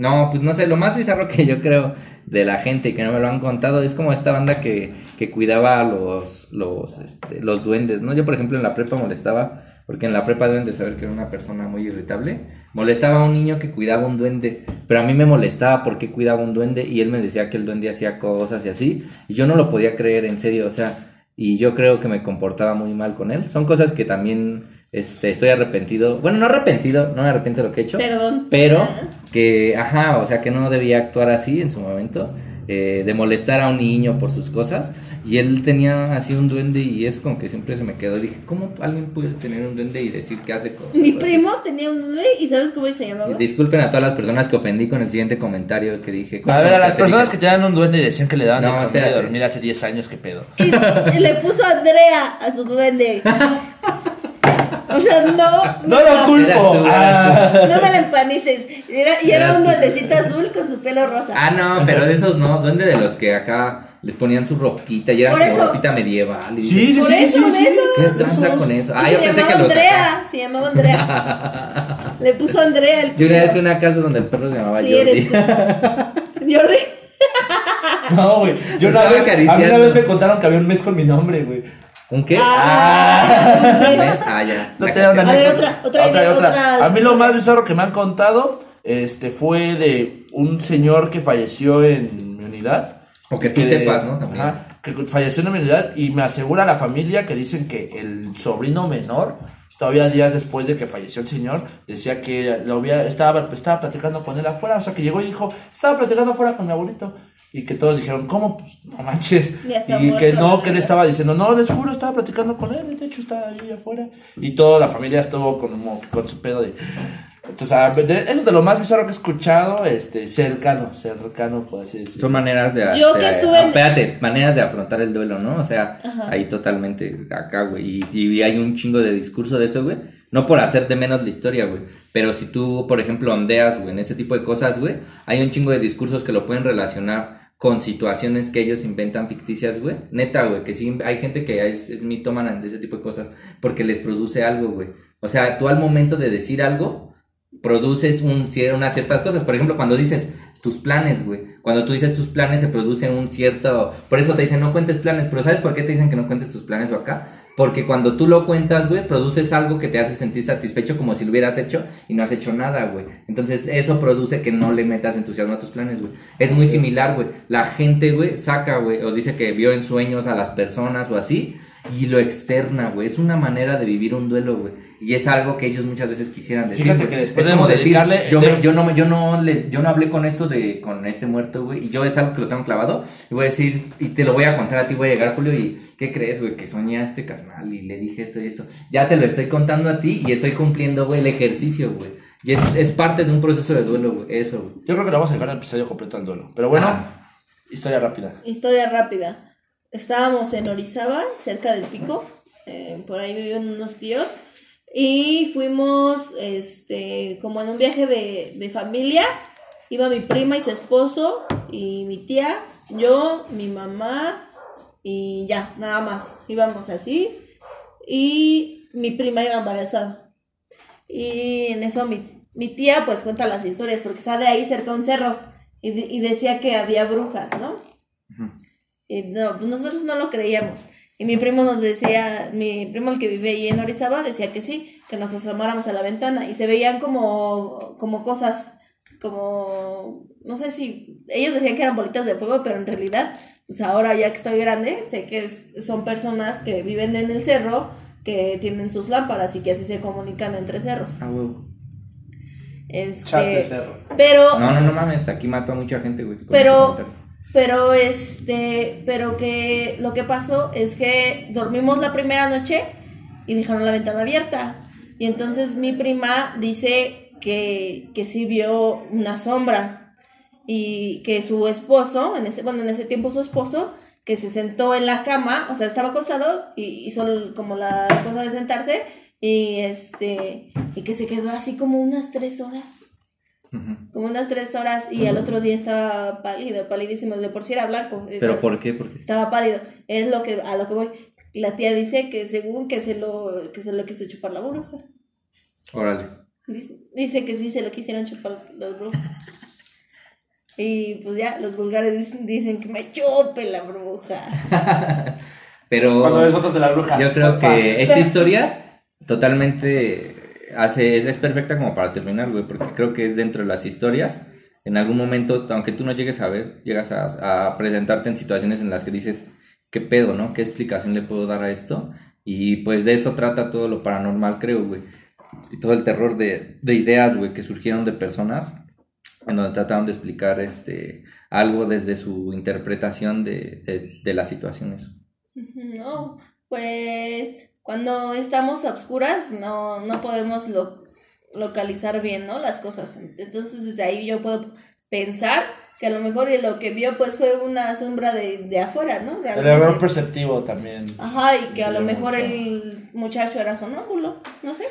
[0.02, 1.93] No, pues no sé, lo más bizarro que yo creo
[2.26, 4.91] de la gente y que no me lo han contado es como esta banda que,
[5.20, 8.12] que cuidaba a los, los, este, los duendes, ¿no?
[8.12, 11.06] Yo, por ejemplo, en la prepa molestaba, porque en la prepa deben de saber que
[11.06, 12.39] era una persona muy irritable,
[12.74, 16.41] molestaba a un niño que cuidaba un duende, pero a mí me molestaba porque cuidaba
[16.41, 19.45] un duende y él me decía que el duende hacía cosas y así, y yo
[19.45, 20.97] no lo podía creer en serio, o sea,
[21.36, 23.49] y yo creo que me comportaba muy mal con él.
[23.49, 27.74] Son cosas que también este, estoy arrepentido, bueno, no arrepentido, no me arrepiento de lo
[27.74, 28.48] que he hecho, Perdón.
[28.50, 28.86] pero
[29.32, 32.34] que, ajá, o sea, que no debía actuar así en su momento,
[32.68, 34.92] eh, de molestar a un niño por sus cosas.
[35.26, 38.18] Y él tenía así un duende y eso como que siempre se me quedó.
[38.20, 40.96] Dije, ¿cómo alguien puede tener un duende y decir que hace cosas?
[40.96, 41.18] Mi así?
[41.20, 43.34] primo tenía un duende y ¿sabes cómo se llamaba?
[43.36, 46.42] Disculpen a todas las personas que ofendí con el siguiente comentario que dije.
[46.48, 48.64] A ver, a las personas que dije, tenían un duende y decían que le daban
[48.64, 49.14] No, de espérate.
[49.16, 50.44] dormir hace 10 años, ¿qué pedo?
[50.58, 50.64] Y,
[51.18, 53.22] y le puso Andrea a su duende.
[54.96, 55.64] O sea, no.
[55.88, 56.72] No lo culpo.
[56.74, 57.52] tú, Ah.
[57.68, 58.66] No me la empanices.
[58.89, 61.34] Y era, y era Eras un duendecito azul con su pelo rosa.
[61.36, 65.14] Ah, no, pero de esos no, duende de los que acá les ponían su ropita
[65.14, 65.66] y era Por como eso.
[65.68, 66.58] ropita medieval.
[66.58, 67.80] y Sí, sí, Por sí, eso, sí, sí.
[67.98, 68.94] ¿Qué tranza con eso?
[68.94, 70.24] Y Ah, se yo pensé que llamaba los Andrea.
[70.30, 71.98] Se llamaba Andrea.
[72.20, 73.70] Le puso Andrea el Yo una vez fui culo.
[73.70, 75.10] a una casa donde el perro se llamaba Sí, Jordi.
[75.12, 75.34] eres tú.
[76.56, 76.78] Jordi.
[78.16, 78.54] No, güey.
[78.80, 80.96] Yo una Estaba vez, a mí una vez me contaron que había un mes con
[80.96, 81.64] mi nombre, güey.
[82.12, 82.38] ¿Un qué?
[82.39, 84.20] Ah, ¿Un mes?
[84.26, 84.76] Ah, ya.
[84.78, 85.80] No te da una A ver, anécdota.
[85.84, 89.76] otra- otra idea, otra- A mí lo más bizarro que me han contado este, fue
[89.76, 92.97] de un señor que falleció en mi unidad.
[93.30, 94.18] O que tú Que- sepas, ¿no?
[94.20, 94.41] También.
[94.41, 98.36] Ajá, que falleció en mi unidad y me asegura la familia que dicen que el
[98.38, 99.36] sobrino menor,
[99.82, 104.24] todavía días después de que falleció el señor, decía que lo había, estaba, estaba platicando
[104.24, 104.78] con él afuera.
[104.78, 107.16] O sea, que llegó y dijo, estaba platicando afuera con mi abuelito.
[107.52, 108.58] Y que todos dijeron, ¿cómo?
[108.58, 109.56] Pues no manches.
[109.66, 110.62] Y que muerto, no, ¿no?
[110.62, 113.72] que él estaba diciendo, no, les juro, estaba platicando con él, de hecho está ahí
[113.72, 114.08] afuera.
[114.36, 116.76] Y toda la familia estuvo como con su pedo de,
[117.52, 121.66] Entonces, ah, de- eso es de lo más bizarro que he escuchado, este, cercano, cercano,
[121.66, 122.22] por así decirlo.
[122.22, 122.86] Son maneras de...
[122.99, 125.56] Yo que estuve en- Espérate, maneras de afrontar el duelo, ¿no?
[125.58, 126.30] O sea, Ajá.
[126.32, 128.02] ahí totalmente acá, güey.
[128.12, 129.97] Y, y hay un chingo de discurso de eso, güey.
[130.32, 131.82] No por hacer de menos la historia, güey.
[132.14, 134.95] Pero si tú, por ejemplo, ondeas, güey, en ese tipo de cosas, güey,
[135.26, 139.80] hay un chingo de discursos que lo pueden relacionar con situaciones que ellos inventan ficticias,
[139.82, 139.97] güey.
[140.12, 143.32] Neta, güey, que sí, hay gente que es, es mitómana de ese tipo de cosas
[143.60, 144.88] porque les produce algo, güey.
[145.20, 147.11] O sea, tú al momento de decir algo,
[147.62, 149.43] produces un, unas ciertas cosas.
[149.43, 150.30] Por ejemplo, cuando dices
[150.62, 151.41] tus planes, güey.
[151.62, 153.93] Cuando tú dices tus planes se produce un cierto...
[154.09, 156.28] Por eso te dicen no cuentes planes, pero ¿sabes por qué te dicen que no
[156.28, 157.28] cuentes tus planes o acá?
[157.57, 161.26] Porque cuando tú lo cuentas, güey, produces algo que te hace sentir satisfecho como si
[161.26, 163.05] lo hubieras hecho y no has hecho nada, güey.
[163.28, 166.14] Entonces eso produce que no le metas entusiasmo a tus planes, güey.
[166.39, 167.28] Es muy similar, güey.
[167.49, 171.18] La gente, güey, saca, güey, o dice que vio en sueños a las personas o
[171.18, 171.59] así.
[172.00, 173.08] Y lo externa, güey.
[173.08, 174.74] Es una manera de vivir un duelo, güey.
[175.02, 176.84] Y es algo que ellos muchas veces quisieran decir.
[176.84, 177.98] Fíjate que después es como de decir,
[178.30, 180.80] yo, de- me- yo no me- yo no le, yo no hablé con esto de,
[180.80, 181.86] con este muerto, güey.
[181.86, 183.04] Y yo es algo que lo tengo clavado.
[183.32, 185.36] Y voy a decir, y te lo voy a contar a ti, voy a llegar,
[185.36, 186.56] Julio, y ¿qué crees, güey?
[186.56, 188.64] Que soñaste, carnal, y le dije esto y esto.
[188.92, 192.12] Ya te lo estoy contando a ti y estoy cumpliendo, güey, el ejercicio, güey.
[192.44, 194.28] Y es, es parte de un proceso de duelo, güey.
[194.40, 194.86] Eso, güey.
[194.86, 196.52] Yo creo que le vamos a dejar el episodio completo al duelo.
[196.56, 197.06] Pero bueno, Ah.
[197.72, 198.36] historia rápida.
[198.46, 199.51] Historia rápida.
[199.92, 202.24] Estábamos en Orizaba, cerca del pico.
[202.66, 204.28] eh, por ahí vivían unos tíos.
[204.94, 209.26] Y fuimos, este, como en un viaje de, de familia.
[209.89, 212.58] Iba mi prima y su esposo, y mi tía,
[212.89, 214.50] yo, mi mamá,
[215.04, 216.38] y ya, nada más.
[216.48, 217.38] Íbamos así.
[218.08, 220.34] Y mi prima iba embarazada.
[221.08, 222.22] Y en eso mi,
[222.54, 225.38] mi tía pues cuenta las historias porque está de ahí cerca un cerro
[225.82, 227.91] y, y decía que había brujas, ¿no?
[229.14, 230.86] Y no, pues nosotros no lo creíamos.
[231.18, 234.62] Y mi primo nos decía, mi primo el que vive ahí en Orizaba decía que
[234.62, 238.76] sí, que nos asomáramos a la ventana y se veían como, como cosas,
[239.22, 243.36] como, no sé si, ellos decían que eran bolitas de fuego, pero en realidad,
[243.68, 247.43] pues ahora ya que estoy grande, sé que es- son personas que viven en el
[247.43, 247.89] cerro,
[248.24, 251.18] que tienen sus lámparas y que así se comunican entre cerros.
[251.22, 251.49] Ah, güey.
[252.88, 253.97] Este, Chat de cerro.
[254.16, 255.28] Pero, No, no, no mames.
[255.28, 256.38] Aquí mató a mucha gente, güey.
[256.49, 257.21] Pero-.
[257.54, 262.86] Pero este, pero que lo que pasó es que dormimos la primera noche
[263.45, 264.76] y dejaron la ventana abierta.
[265.20, 270.16] Y entonces mi prima dice que, que sí vio una sombra
[270.66, 273.93] y que su esposo, en ese, bueno, en ese tiempo su esposo,
[274.24, 278.43] que se sentó en la cama, o sea, estaba acostado y hizo como la cosa
[278.43, 279.02] de sentarse
[279.41, 283.11] y este, y que se quedó así como unas tres horas
[283.72, 287.86] Como unas tres horas y al otro día estaba pálido, palidísimo, de por sí era
[287.88, 288.28] blanco.
[288.40, 288.94] ¿Pero por qué?
[288.94, 291.10] Porque Estaba pálido, es lo que, a lo que voy.
[291.54, 294.98] La tía dice que según que se lo, que se lo quiso chupar la bruja.
[295.94, 296.26] Órale.
[296.68, 299.22] Dice, dice que sí se lo quisieron chupar las brujas.
[300.78, 304.40] Y pues ya, los vulgares dicen, dicen que me chupe la bruja.
[305.90, 307.20] Pero Cuando ves fotos de la bruja.
[307.20, 310.31] yo creo que esta Pero- historia totalmente
[310.78, 313.86] hace es, es perfecta como para terminar, güey, porque creo que es dentro de las
[313.86, 314.42] historias.
[314.84, 318.82] En algún momento, aunque tú no llegues a ver, llegas a, a presentarte en situaciones
[318.82, 319.46] en las que dices,
[319.90, 320.54] ¿qué pedo, no?
[320.54, 322.12] ¿Qué explicación le puedo dar a esto?
[322.44, 325.04] Y pues de eso trata todo lo paranormal, creo, güey.
[325.72, 328.74] Y todo el terror de, de ideas, güey, que surgieron de personas
[329.48, 335.12] en donde trataron de explicar este algo desde su interpretación de, de, de las situaciones.
[335.54, 341.04] No, pues cuando estamos a obscuras no, no podemos lo-
[341.56, 342.60] localizar bien, ¿no?
[342.60, 343.18] Las cosas.
[343.38, 344.72] Entonces desde ahí yo puedo
[345.10, 345.64] pensar
[346.00, 349.38] que a lo mejor lo que vio pues fue una sombra de, de afuera, ¿no?
[349.38, 349.70] El Realmente.
[349.70, 351.04] error perceptivo también.
[351.20, 352.46] Ajá, y que a lo mejor mucho.
[352.46, 354.86] el muchacho era sonámbulo, no sé.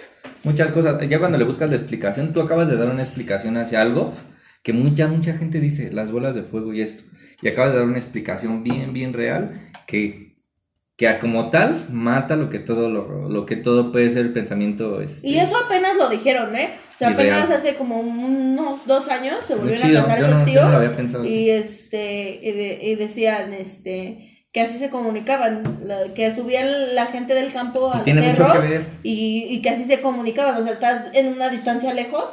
[0.44, 3.80] Muchas cosas, ya cuando le buscas la explicación, tú acabas de dar una explicación hacia
[3.82, 4.12] algo
[4.62, 7.02] que mucha, mucha gente dice, las bolas de fuego y esto.
[7.42, 9.52] Y acabas de dar una explicación bien, bien real
[9.86, 10.29] que,
[11.00, 15.00] que como tal mata lo que todo, lo, lo que todo puede ser el pensamiento.
[15.00, 16.68] este, Y eso apenas lo dijeron, ¿eh?
[16.94, 17.58] O sea, Y apenas real.
[17.58, 20.62] hace como unos dos años se volvieron chido, a casar esos no- tíos.
[20.64, 21.32] no lo había pensado así.
[21.32, 27.06] y este, y, de- y decían, este, que así se comunicaban, la- que subían la
[27.06, 28.82] gente del campo Y al tiene mucho cerro que ver.
[29.02, 32.30] y, y que así se comunicaban, o sea, estás en una distancia lejos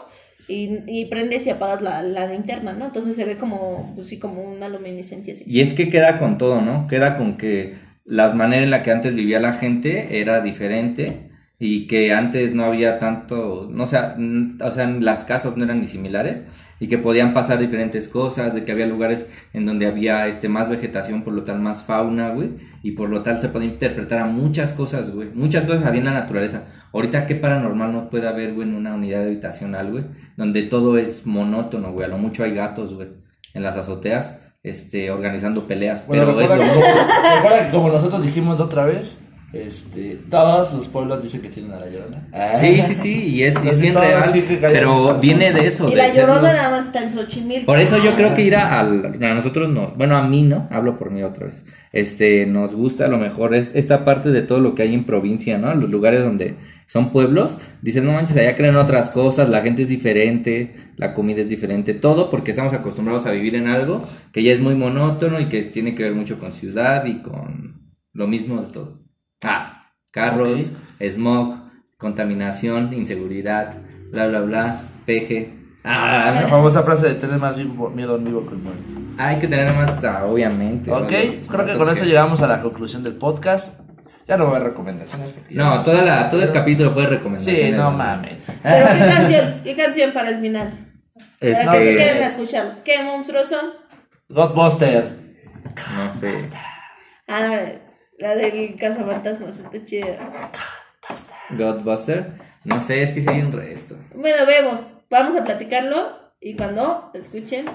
[0.49, 2.85] y, y prendes y apagas la, la linterna, ¿no?
[2.87, 5.45] Entonces se ve como, pues sí, como una luminiscencia así.
[5.47, 6.87] Y es que queda con todo, ¿no?
[6.87, 7.75] Queda con que
[8.07, 11.29] las maneras en las que antes vivía la gente era diferente
[11.59, 15.81] y que antes no había tanto, no sé, n- o sea, las casas no eran
[15.81, 16.41] ni similares
[16.79, 20.69] y que podían pasar diferentes cosas, de que había lugares en donde había este más
[20.69, 22.51] vegetación, por lo tal más fauna, güey,
[22.83, 26.05] y por lo tal se podía interpretar a muchas cosas, güey, muchas cosas había en
[26.05, 26.65] la naturaleza.
[26.93, 30.05] Ahorita qué paranormal no puede haber, güey, en una unidad habitacional, güey,
[30.37, 33.07] donde todo es monótono, güey, a lo mucho hay gatos, güey,
[33.55, 37.71] en las azoteas, este, organizando peleas, Bueno, pero es recuerda, lo que como, recuerda que
[37.71, 41.89] como nosotros dijimos la otra vez, este, todos los pueblos dicen que tienen a la
[41.89, 42.27] llorona.
[42.33, 42.57] Ah.
[42.59, 45.87] Sí, sí, sí, y es, y es bien real, sí pero viene de eso.
[45.87, 47.65] Y de la llorona los- nada más está en Xochimilco.
[47.65, 50.67] Por eso yo creo que ir a, al- a nosotros no, bueno, a mí no,
[50.69, 51.63] hablo por mí otra vez.
[51.93, 55.05] Este, nos gusta a lo mejor es esta parte de todo lo que hay en
[55.05, 55.73] provincia, ¿no?
[55.75, 59.89] Los lugares donde son pueblos, dicen, no manches, allá creen otras cosas, la gente es
[59.89, 64.51] diferente, la comida es diferente, todo porque estamos acostumbrados a vivir en algo que ya
[64.51, 68.61] es muy monótono y que tiene que ver mucho con ciudad y con lo mismo
[68.61, 69.06] de todo.
[69.43, 71.55] Ah, carros, smog,
[71.97, 73.75] contaminación, inseguridad,
[74.11, 75.53] bla, bla, bla, peje.
[75.83, 78.83] Ah, La famosa frase de tener más vivo- miedo en vivo que en muerto.
[79.17, 80.91] hay que tener más, obviamente.
[80.91, 81.07] Ok,
[81.49, 83.79] creo que con eso llegamos a la conclusión del podcast.
[84.27, 85.29] Ya no va a haber recomendaciones.
[85.51, 87.71] No, toda la, todo el capítulo fue recomendaciones.
[87.71, 88.33] Sí, no mames.
[88.61, 90.69] Pero qué canción, qué canción para el final.
[91.39, 92.71] Para Este, que se queden a escucharlo.
[92.83, 93.65] ¿Qué monstruos son?
[94.27, 95.09] Godbuster.
[95.95, 96.49] no sé.
[97.29, 97.57] Ah,
[98.17, 100.17] la del cazafantasmas, está chida.
[101.51, 102.33] Godbuster.
[102.65, 103.95] No sé, es que sí hay un resto.
[104.15, 106.09] Bueno, vemos, vamos a platicarlo
[106.41, 107.65] y cuando escuchen.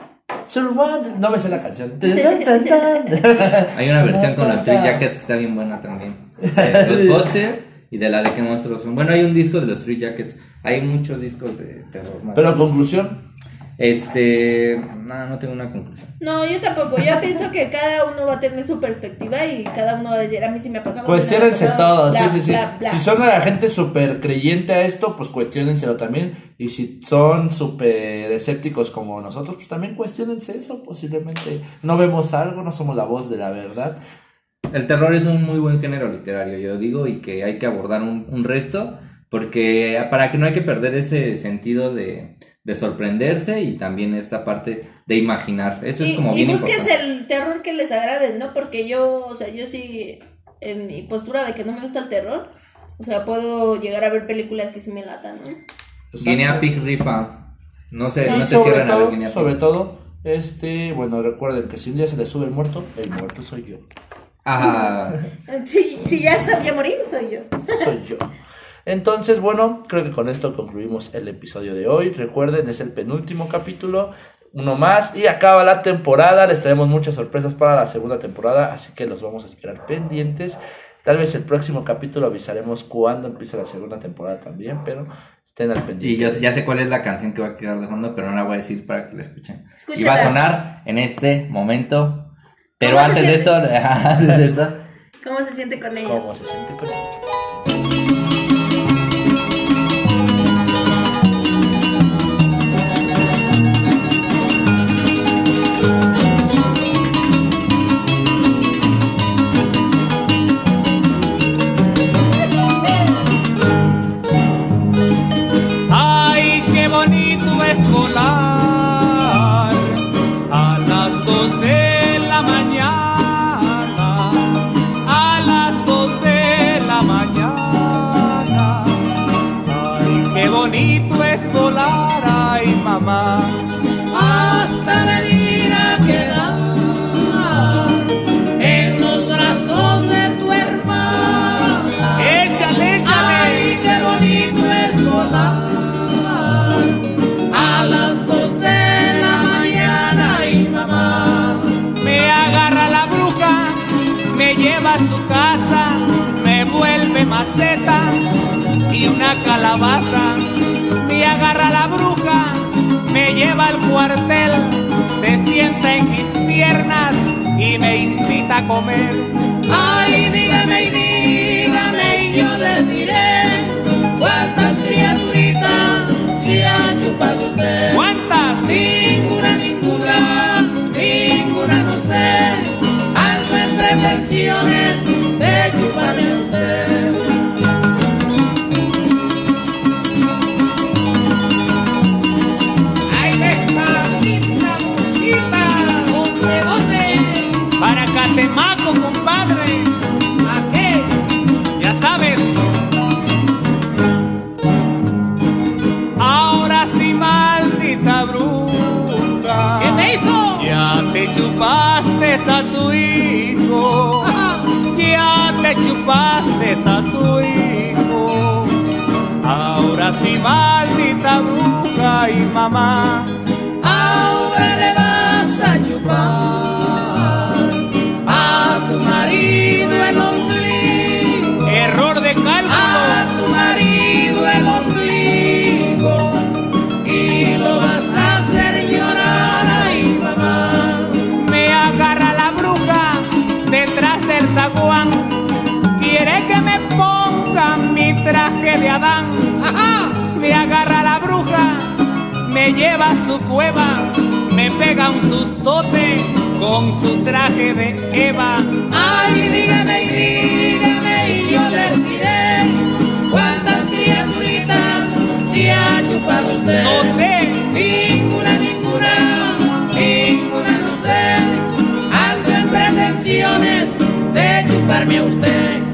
[1.19, 1.93] No me sé la canción.
[3.77, 6.17] Hay una versión con los Street Jackets que está bien buena también.
[6.41, 8.95] De Godbuster y de la de qué monstruos son.
[8.95, 10.37] Bueno, hay un disco de los Street Jackets.
[10.63, 12.21] Hay muchos discos de terror.
[12.35, 13.32] Pero conclusión.
[13.83, 14.81] Este.
[15.05, 16.09] No, no tengo una conclusión.
[16.21, 16.99] No, yo tampoco.
[16.99, 20.19] Yo pienso que cada uno va a tener su perspectiva y cada uno va a
[20.21, 21.05] decir, a mí sí me ha pasado.
[21.05, 22.51] Cuestiónense pasado", todo, bla, sí, sí, sí.
[22.53, 22.91] bla, bla.
[22.91, 26.33] Si son la gente súper creyente a esto, pues cuestiónenselo también.
[26.59, 30.85] Y si son súper escépticos como nosotros, pues también cuestionense eso.
[30.85, 33.99] Posiblemente no vemos algo, no somos la voz de la verdad.
[34.73, 38.05] El terror es un muy buen género literario, yo digo, y que hay que abordar
[38.05, 38.97] un, un resto,
[39.29, 44.45] porque para que no hay que perder ese sentido de, de sorprenderse y también esta
[44.45, 45.81] parte de imaginar.
[45.85, 47.13] Eso y, es como y bien búsquense importante.
[47.13, 48.55] el terror que les agrade, ¿no?
[48.55, 50.19] Porque yo, o sea, yo sí,
[50.61, 52.51] en mi postura de que no me gusta el terror,
[52.99, 55.57] o sea, puedo llegar a ver películas que sí me latan, ¿no?
[56.13, 57.39] Guinea Pig rifa.
[57.91, 59.35] No se, Y no se sobre cierran a ver todo, Guinea Pig.
[59.35, 63.11] sobre todo, este, bueno, recuerden que si un día se le sube el muerto, el
[63.11, 63.77] muerto soy yo.
[64.45, 65.13] Ah,
[65.65, 67.41] Si, si ya está a morir, soy yo.
[67.85, 68.17] soy yo.
[68.85, 72.11] Entonces, bueno, creo que con esto concluimos el episodio de hoy.
[72.11, 74.11] Recuerden, es el penúltimo capítulo,
[74.53, 76.47] uno más y acaba la temporada.
[76.47, 80.59] Les traemos muchas sorpresas para la segunda temporada, así que los vamos a esperar pendientes.
[81.03, 85.05] Tal vez el próximo capítulo avisaremos cuándo empieza la segunda temporada también, pero
[85.45, 86.07] estén al pendiente.
[86.07, 88.31] y yo ya sé cuál es la canción que va a quedar de fondo, pero
[88.31, 89.65] no la voy a decir para que la escuchen.
[89.69, 90.15] Y Escúchala.
[90.15, 92.33] va a sonar en este momento.
[92.79, 94.77] Pero ¿Cómo se antes de esto, antes de eso.
[95.25, 96.09] ¿Cómo se siente con ella?
[96.09, 97.32] ¿Cómo se siente con ello?
[154.63, 155.91] Me lleva a su casa,
[156.45, 158.01] me vuelve maceta
[158.93, 160.37] y una calabaza.
[161.09, 162.53] Me agarra la bruja,
[163.13, 164.53] me lleva al cuartel,
[165.21, 167.17] se sienta en mis piernas
[167.59, 169.33] y me invita a comer.
[169.69, 173.67] Ay, dígame y dígame y yo les diré
[174.19, 176.09] cuántas criaturitas
[176.45, 177.95] se ha chupado usted.
[177.95, 178.23] ¿Cuántas?
[178.63, 179.02] Ninguna,
[184.03, 185.07] intenciones
[185.39, 187.19] de chupar el cero.
[193.21, 194.73] Hay de esa mosquita,
[196.07, 197.05] donde bote,
[197.79, 199.85] para Catemaco, compadre.
[200.51, 201.05] ¿A qué?
[201.81, 202.41] Ya sabes.
[206.19, 209.79] Ahora sí, maldita bruja.
[209.81, 210.61] ¿Qué me hizo?
[210.61, 213.22] Ya te chupaste a tu hija
[215.75, 218.65] chupaste a tu hijo.
[219.45, 223.25] Ahora sí, maldita bruja y mamá,
[223.83, 227.55] ahora le vas a chupar
[228.27, 230.42] a tu marido el hombre.
[248.15, 249.27] traje de Adán.
[250.41, 251.79] Me agarra la bruja,
[252.49, 254.11] me lleva a su cueva,
[254.55, 256.17] me pega un sustote
[256.59, 258.59] con su traje de Eva.
[258.93, 262.67] Ay, dígame y dígame y yo les diré
[263.31, 265.09] cuántas criaturitas
[265.53, 266.83] se ha chupado usted.
[266.85, 267.53] No sé.
[267.73, 269.15] Ninguna, ninguna,
[269.95, 271.23] ninguna, no sé.
[272.13, 273.89] Ando en pretensiones
[274.35, 275.92] de chuparme a usted.